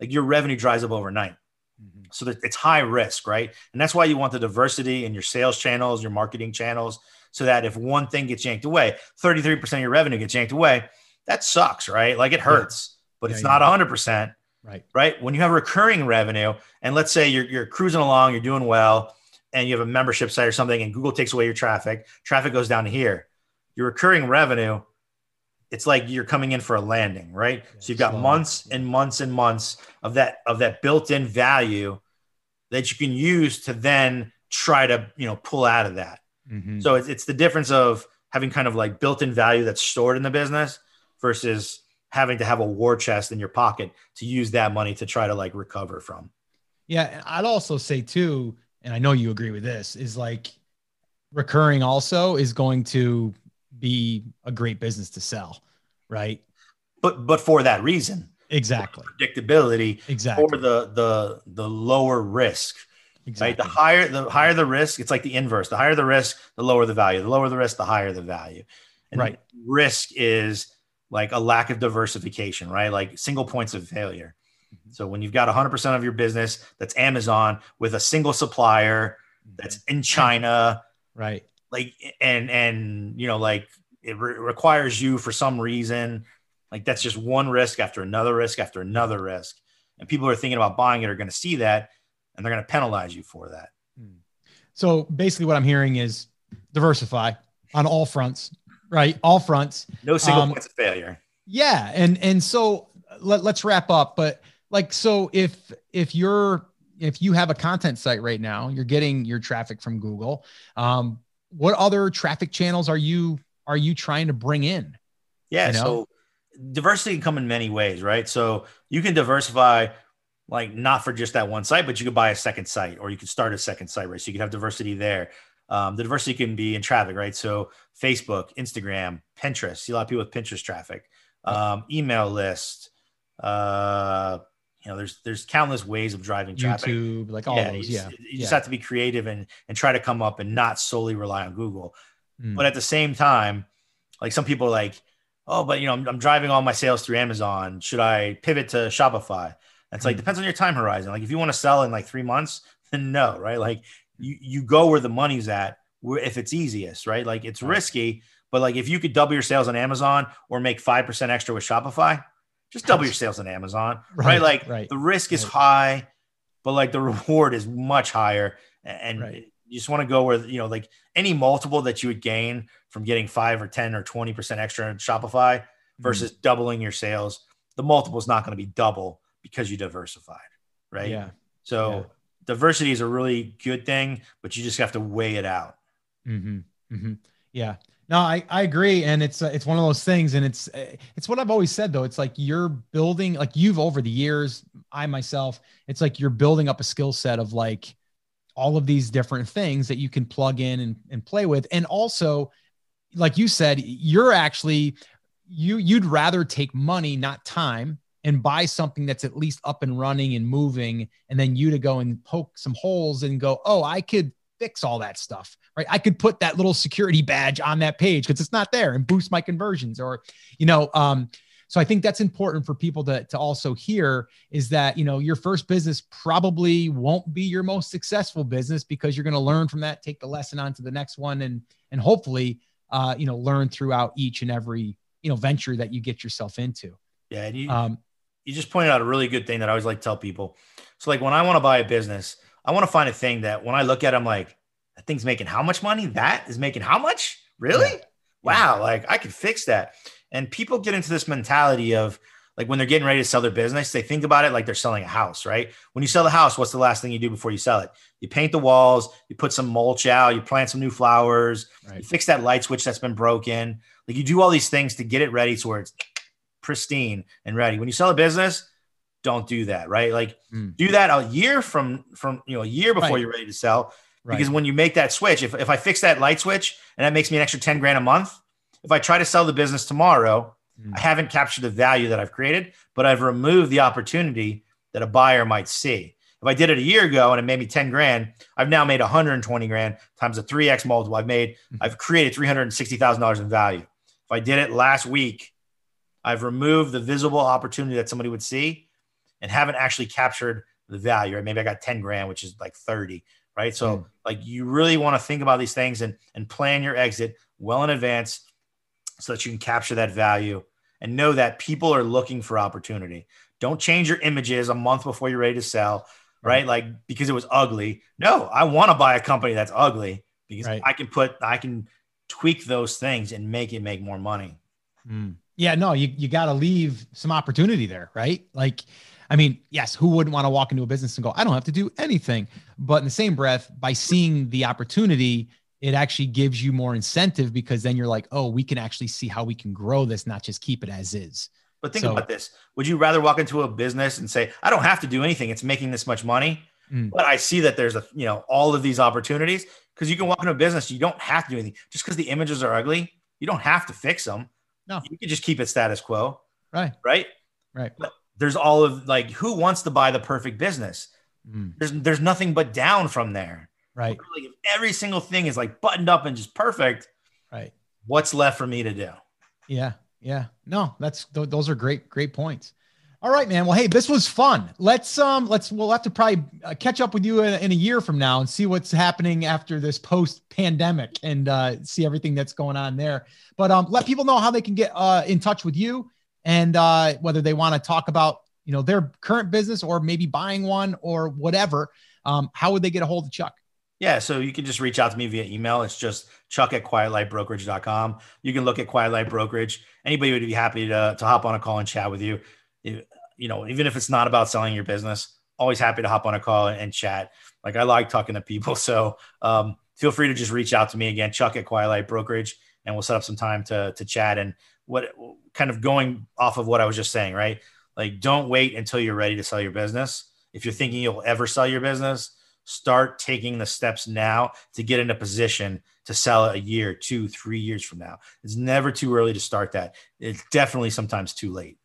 [0.00, 1.34] Like your revenue dries up overnight.
[1.82, 2.04] Mm-hmm.
[2.12, 3.52] So that it's high risk, right?
[3.72, 7.00] And that's why you want the diversity in your sales channels, your marketing channels,
[7.36, 10.88] so that if one thing gets yanked away, 33% of your revenue gets yanked away,
[11.26, 12.16] that sucks, right?
[12.16, 13.16] Like it hurts, yeah.
[13.20, 13.58] but yeah, it's yeah.
[13.58, 14.34] not 100%.
[14.64, 14.84] Right.
[14.94, 15.22] Right.
[15.22, 19.14] When you have recurring revenue, and let's say you're, you're cruising along, you're doing well,
[19.52, 22.54] and you have a membership site or something, and Google takes away your traffic, traffic
[22.54, 23.26] goes down to here.
[23.74, 24.80] Your recurring revenue,
[25.70, 27.64] it's like you're coming in for a landing, right?
[27.80, 31.98] so you've got months and months and months of that of that built-in value
[32.70, 36.20] that you can use to then try to you know pull out of that.
[36.50, 36.80] Mm-hmm.
[36.80, 40.22] So it's, it's the difference of having kind of like built-in value that's stored in
[40.22, 40.78] the business
[41.20, 41.80] versus
[42.10, 45.26] having to have a war chest in your pocket to use that money to try
[45.26, 46.30] to like recover from.
[46.86, 50.48] Yeah, I'd also say too, and I know you agree with this, is like
[51.32, 53.34] recurring also is going to
[53.78, 55.62] be a great business to sell,
[56.08, 56.42] right?
[57.02, 58.28] But but for that reason.
[58.48, 59.04] Exactly.
[59.20, 60.08] Predictability.
[60.08, 60.46] Exactly.
[60.48, 62.76] For the the the lower risk.
[63.26, 63.46] Exactly.
[63.48, 63.56] Right.
[63.56, 65.68] The higher the higher the risk, it's like the inverse.
[65.68, 67.22] The higher the risk, the lower the value.
[67.22, 68.62] The lower the risk, the higher the value.
[69.10, 69.40] And right.
[69.66, 70.68] risk is
[71.10, 72.88] like a lack of diversification, right?
[72.88, 74.34] Like single points of failure.
[74.74, 74.92] Mm-hmm.
[74.92, 79.18] So when you've got 100% of your business that's Amazon with a single supplier
[79.56, 80.82] that's in China,
[81.14, 81.44] right?
[81.70, 83.68] Like and and you know like
[84.02, 86.24] it re- requires you for some reason
[86.70, 89.56] like that's just one risk after another risk after another risk.
[89.98, 91.90] And people who are thinking about buying it are going to see that
[92.36, 93.70] and they're going to penalize you for that.
[93.98, 94.18] Hmm.
[94.74, 96.26] So basically, what I'm hearing is
[96.72, 97.32] diversify
[97.74, 98.54] on all fronts,
[98.90, 99.18] right?
[99.22, 99.86] All fronts.
[100.04, 101.20] No single um, points of failure.
[101.46, 102.88] Yeah, and and so
[103.20, 104.16] let, let's wrap up.
[104.16, 106.66] But like, so if if you're
[106.98, 110.44] if you have a content site right now, you're getting your traffic from Google.
[110.76, 111.20] Um,
[111.50, 114.96] what other traffic channels are you are you trying to bring in?
[115.50, 115.78] Yeah, you know?
[115.78, 116.08] so
[116.72, 118.28] diversity can come in many ways, right?
[118.28, 119.88] So you can diversify
[120.48, 123.10] like not for just that one site, but you could buy a second site or
[123.10, 124.20] you could start a second site, right?
[124.20, 125.30] So you could have diversity there.
[125.68, 127.34] Um, the diversity can be in traffic, right?
[127.34, 127.70] So
[128.00, 129.78] Facebook, Instagram, Pinterest.
[129.78, 131.08] See a lot of people with Pinterest traffic,
[131.44, 132.90] um, email list.
[133.40, 134.38] Uh,
[134.84, 136.90] you know, there's there's countless ways of driving traffic.
[136.90, 137.88] YouTube, like all yeah, those.
[137.88, 138.40] You yeah, you yeah.
[138.40, 141.44] just have to be creative and and try to come up and not solely rely
[141.44, 141.96] on Google.
[142.40, 142.54] Mm.
[142.54, 143.64] But at the same time,
[144.20, 144.94] like some people are like,
[145.48, 147.80] oh, but you know, I'm, I'm driving all my sales through Amazon.
[147.80, 149.56] Should I pivot to Shopify?
[149.96, 150.20] It's like hmm.
[150.20, 151.10] depends on your time horizon.
[151.10, 152.60] Like if you want to sell in like three months,
[152.92, 153.58] then no, right?
[153.58, 153.82] Like
[154.18, 157.26] you you go where the money's at, where if it's easiest, right?
[157.26, 158.22] Like it's risky,
[158.52, 161.54] but like if you could double your sales on Amazon or make five percent extra
[161.54, 162.22] with Shopify,
[162.70, 164.26] just double your sales on Amazon, right?
[164.26, 164.42] right?
[164.42, 164.88] Like right.
[164.88, 165.52] the risk is right.
[165.52, 166.08] high,
[166.62, 169.44] but like the reward is much higher, and.
[169.68, 172.68] You just want to go where you know, like any multiple that you would gain
[172.90, 175.64] from getting five or ten or twenty percent extra in Shopify
[175.98, 176.40] versus mm-hmm.
[176.42, 177.44] doubling your sales.
[177.74, 179.20] The multiple is not going to be double
[179.50, 180.38] because you diversified,
[180.90, 181.10] right?
[181.10, 181.30] Yeah.
[181.62, 182.02] So yeah.
[182.44, 185.76] diversity is a really good thing, but you just have to weigh it out.
[186.26, 186.58] Mm-hmm.
[186.94, 187.12] Mm-hmm.
[187.52, 187.76] Yeah.
[188.08, 190.94] No, I, I agree, and it's uh, it's one of those things, and it's uh,
[191.16, 192.04] it's what I've always said though.
[192.04, 196.68] It's like you're building, like you've over the years, I myself, it's like you're building
[196.68, 197.96] up a skill set of like
[198.54, 201.84] all of these different things that you can plug in and, and play with, and
[201.86, 202.52] also,
[203.16, 204.94] like you said, you're actually
[205.48, 209.98] you you'd rather take money, not time, and buy something that's at least up and
[209.98, 213.84] running and moving, and then you to go and poke some holes and go, oh,
[213.84, 215.86] I could fix all that stuff, right?
[215.88, 219.06] I could put that little security badge on that page because it's not there and
[219.06, 220.22] boost my conversions or,
[220.58, 221.30] you know, um,
[221.68, 225.20] so I think that's important for people to, to also hear is that, you know,
[225.20, 229.68] your first business probably won't be your most successful business because you're going to learn
[229.68, 231.62] from that, take the lesson on to the next one and,
[231.92, 232.58] and hopefully,
[232.90, 236.58] uh, you know, learn throughout each and every, you know, venture that you get yourself
[236.58, 236.96] into.
[237.30, 237.48] Yeah.
[237.48, 237.98] You, um,
[238.46, 240.56] you just pointed out a really good thing that I always like to tell people.
[240.98, 243.42] So like when I want to buy a business, I want to find a thing
[243.42, 244.56] that when I look at, it, I'm like,
[244.94, 246.06] that thing's making how much money?
[246.06, 247.42] That is making how much?
[247.58, 247.90] Really?
[247.90, 248.04] Yeah.
[248.42, 248.80] Wow.
[248.80, 249.94] Like I could fix that.
[250.30, 252.18] And people get into this mentality of
[252.56, 254.74] like when they're getting ready to sell their business, they think about it like they're
[254.74, 255.72] selling a house, right?
[255.92, 257.90] When you sell a house, what's the last thing you do before you sell it?
[258.20, 261.98] You paint the walls, you put some mulch out, you plant some new flowers, right.
[261.98, 263.80] you fix that light switch that's been broken.
[264.08, 265.92] Like you do all these things to get it ready to where it's
[266.66, 267.78] pristine and ready.
[267.78, 268.68] When you sell a business,
[269.22, 270.12] don't do that, right?
[270.12, 270.76] Like mm.
[270.76, 273.20] do that a year from from you know a year before right.
[273.20, 273.94] you're ready to sell.
[274.24, 274.36] Right.
[274.36, 277.12] Because when you make that switch, if, if I fix that light switch and that
[277.12, 278.36] makes me an extra 10 grand a month,
[278.82, 280.92] if I try to sell the business tomorrow, mm.
[280.96, 285.06] I haven't captured the value that I've created, but I've removed the opportunity that a
[285.06, 286.16] buyer might see.
[286.42, 288.84] If I did it a year ago and it made me 10 grand, I've now
[288.84, 291.14] made 120 grand times a 3x multiple.
[291.14, 291.78] I've made, mm.
[291.80, 293.80] I've created $360,000 in value.
[293.80, 295.52] If I did it last week,
[296.26, 298.88] I've removed the visible opportunity that somebody would see
[299.40, 301.36] and haven't actually captured the value.
[301.36, 301.44] Right?
[301.44, 303.24] Maybe I got 10 grand, which is like 30.
[303.56, 303.74] Right.
[303.74, 304.04] So mm.
[304.24, 307.84] like you really want to think about these things and and plan your exit well
[307.84, 308.40] in advance
[309.18, 310.62] so that you can capture that value
[311.00, 313.26] and know that people are looking for opportunity.
[313.60, 316.06] Don't change your images a month before you're ready to sell,
[316.42, 316.56] right?
[316.56, 316.66] right?
[316.66, 318.02] Like because it was ugly.
[318.18, 320.82] No, I want to buy a company that's ugly because right.
[320.84, 321.88] I can put I can
[322.28, 324.58] tweak those things and make it make more money.
[325.08, 325.36] Mm.
[325.56, 328.46] Yeah, no, you you got to leave some opportunity there, right?
[328.52, 328.82] Like
[329.30, 331.54] I mean, yes, who wouldn't want to walk into a business and go, I don't
[331.54, 332.48] have to do anything?
[332.78, 335.48] But in the same breath, by seeing the opportunity,
[335.80, 339.28] it actually gives you more incentive because then you're like, oh, we can actually see
[339.28, 341.48] how we can grow this, not just keep it as is.
[341.82, 342.50] But think so, about this.
[342.76, 345.50] Would you rather walk into a business and say, I don't have to do anything,
[345.50, 346.60] it's making this much money?
[346.92, 347.10] Mm.
[347.10, 350.26] But I see that there's a, you know, all of these opportunities because you can
[350.26, 351.76] walk into a business, you don't have to do anything.
[351.90, 354.48] Just because the images are ugly, you don't have to fix them.
[354.88, 356.40] No, you can just keep it status quo.
[356.72, 356.92] Right.
[357.04, 357.26] Right.
[357.74, 357.92] Right.
[357.98, 361.08] But there's all of like who wants to buy the perfect business?
[361.48, 361.74] Mm.
[361.78, 363.70] There's there's nothing but down from there.
[363.94, 364.16] Right.
[364.16, 367.08] Like if every single thing is like buttoned up and just perfect,
[367.52, 367.72] right?
[368.06, 369.10] What's left for me to do?
[369.68, 369.94] Yeah.
[370.20, 370.46] Yeah.
[370.66, 372.72] No, that's th- those are great great points.
[373.22, 373.64] All right, man.
[373.64, 374.68] Well, hey, this was fun.
[374.78, 377.74] Let's um, let's we'll have to probably uh, catch up with you in, in, a
[377.74, 382.34] year from now and see what's happening after this post pandemic and uh, see everything
[382.34, 383.24] that's going on there.
[383.56, 386.10] But um, let people know how they can get uh, in touch with you
[386.44, 390.26] and uh, whether they want to talk about you know their current business or maybe
[390.26, 391.88] buying one or whatever.
[392.26, 393.54] Um, how would they get a hold of Chuck?
[393.98, 395.80] Yeah, so you can just reach out to me via email.
[395.80, 398.18] It's just chuck at quietlightbrokerage.com.
[398.42, 399.84] You can look at Quiet Light Brokerage.
[400.04, 402.40] Anybody would be happy to, to hop on a call and chat with you.
[403.38, 406.34] You know, even if it's not about selling your business, always happy to hop on
[406.34, 407.32] a call and, chat.
[407.64, 408.74] Like I like talking to people.
[408.86, 412.08] So um, feel free to just reach out to me again, Chuck at Quiet Light
[412.08, 414.38] Brokerage, and we'll set up some time to, to chat.
[414.38, 414.54] And
[414.86, 415.12] what
[415.54, 417.60] kind of going off of what I was just saying, right?
[417.96, 420.30] Like, don't wait until you're ready to sell your business.
[420.52, 425.00] If you're thinking you'll ever sell your business, start taking the steps now to get
[425.00, 428.18] in a position to sell it a year, two, three years from now.
[428.42, 429.94] It's never too early to start that.
[430.20, 431.78] It's definitely sometimes too late.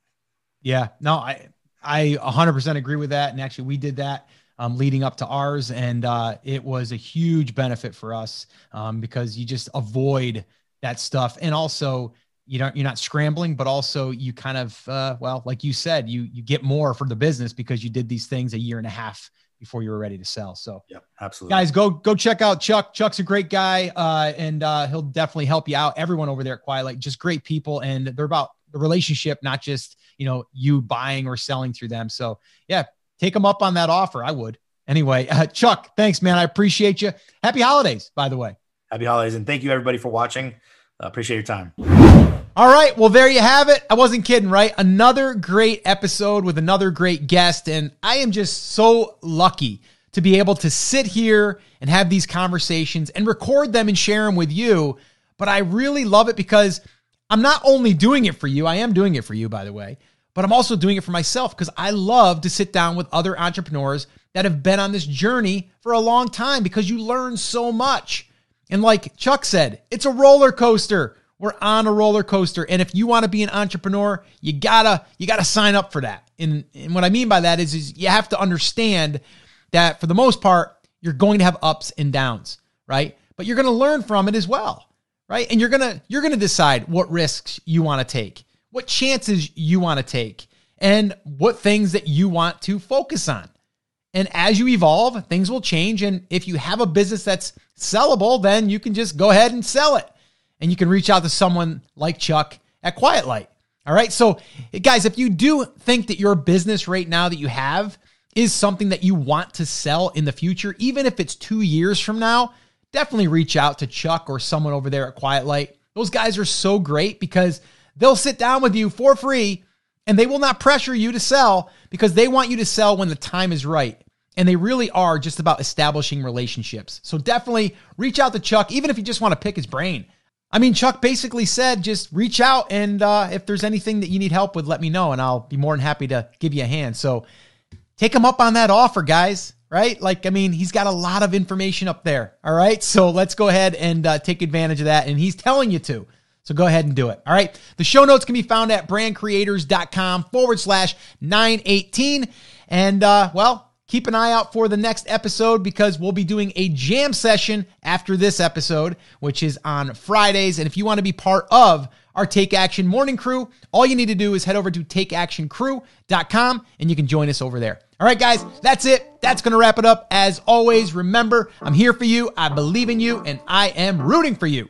[0.61, 1.49] Yeah, no, I
[1.83, 3.31] I 100% agree with that.
[3.31, 6.95] And actually, we did that um, leading up to ours, and uh, it was a
[6.95, 10.45] huge benefit for us um, because you just avoid
[10.81, 12.13] that stuff, and also
[12.47, 16.09] you don't you're not scrambling but also you kind of uh, well like you said
[16.09, 18.87] you you get more for the business because you did these things a year and
[18.87, 19.29] a half
[19.61, 20.55] before you were ready to sell.
[20.55, 21.53] So yeah absolutely.
[21.53, 22.93] guys go go check out chuck.
[22.93, 25.97] Chuck's a great guy uh, and uh, he'll definitely help you out.
[25.97, 27.79] Everyone over there at quiet light just great people.
[27.79, 32.07] And they're about the relationship not just you know you buying or selling through them
[32.07, 32.83] so yeah
[33.19, 34.57] take them up on that offer i would
[34.91, 36.37] Anyway, uh, Chuck, thanks, man.
[36.37, 37.13] I appreciate you.
[37.43, 38.57] Happy holidays, by the way.
[38.91, 39.35] Happy holidays.
[39.35, 40.53] And thank you, everybody, for watching.
[41.01, 41.71] Uh, appreciate your time.
[42.57, 42.97] All right.
[42.97, 43.85] Well, there you have it.
[43.89, 44.73] I wasn't kidding, right?
[44.77, 47.69] Another great episode with another great guest.
[47.69, 52.25] And I am just so lucky to be able to sit here and have these
[52.25, 54.97] conversations and record them and share them with you.
[55.37, 56.81] But I really love it because
[57.29, 59.71] I'm not only doing it for you, I am doing it for you, by the
[59.71, 59.99] way,
[60.33, 63.37] but I'm also doing it for myself because I love to sit down with other
[63.39, 67.71] entrepreneurs that have been on this journey for a long time because you learn so
[67.71, 68.29] much.
[68.69, 71.17] And like Chuck said, it's a roller coaster.
[71.37, 72.65] We're on a roller coaster.
[72.69, 76.01] And if you want to be an entrepreneur, you gotta, you gotta sign up for
[76.01, 76.29] that.
[76.39, 79.19] And, and what I mean by that is, is you have to understand
[79.71, 83.17] that for the most part, you're going to have ups and downs, right?
[83.35, 84.87] But you're going to learn from it as well,
[85.27, 85.47] right?
[85.49, 89.79] And you're to, you're to decide what risks you want to take, what chances you
[89.79, 90.47] want to take,
[90.77, 93.49] and what things that you want to focus on.
[94.13, 96.01] And as you evolve, things will change.
[96.01, 99.65] And if you have a business that's sellable, then you can just go ahead and
[99.65, 100.09] sell it.
[100.59, 103.49] And you can reach out to someone like Chuck at Quiet Light.
[103.85, 104.11] All right.
[104.11, 104.39] So,
[104.81, 107.97] guys, if you do think that your business right now that you have
[108.35, 111.99] is something that you want to sell in the future, even if it's two years
[111.99, 112.53] from now,
[112.91, 115.77] definitely reach out to Chuck or someone over there at Quiet Light.
[115.95, 117.61] Those guys are so great because
[117.95, 119.63] they'll sit down with you for free
[120.07, 123.09] and they will not pressure you to sell because they want you to sell when
[123.09, 124.01] the time is right.
[124.37, 127.01] And they really are just about establishing relationships.
[127.03, 130.05] So definitely reach out to Chuck, even if you just want to pick his brain.
[130.51, 134.19] I mean, Chuck basically said just reach out and uh, if there's anything that you
[134.19, 136.63] need help with, let me know and I'll be more than happy to give you
[136.63, 136.97] a hand.
[136.97, 137.25] So
[137.97, 139.53] take him up on that offer, guys.
[139.69, 140.01] Right?
[140.01, 142.33] Like, I mean, he's got a lot of information up there.
[142.43, 142.83] All right.
[142.83, 145.07] So let's go ahead and uh, take advantage of that.
[145.07, 146.05] And he's telling you to.
[146.43, 147.21] So go ahead and do it.
[147.25, 147.59] All right.
[147.77, 152.27] The show notes can be found at brandcreators.com forward slash 918.
[152.67, 156.53] And, uh, well, keep an eye out for the next episode because we'll be doing
[156.55, 160.57] a jam session after this episode, which is on Fridays.
[160.59, 163.95] And if you want to be part of our Take Action Morning Crew, all you
[163.95, 167.79] need to do is head over to takeactioncrew.com and you can join us over there.
[167.99, 169.21] All right, guys, that's it.
[169.21, 170.07] That's going to wrap it up.
[170.09, 172.31] As always, remember, I'm here for you.
[172.35, 174.69] I believe in you and I am rooting for you.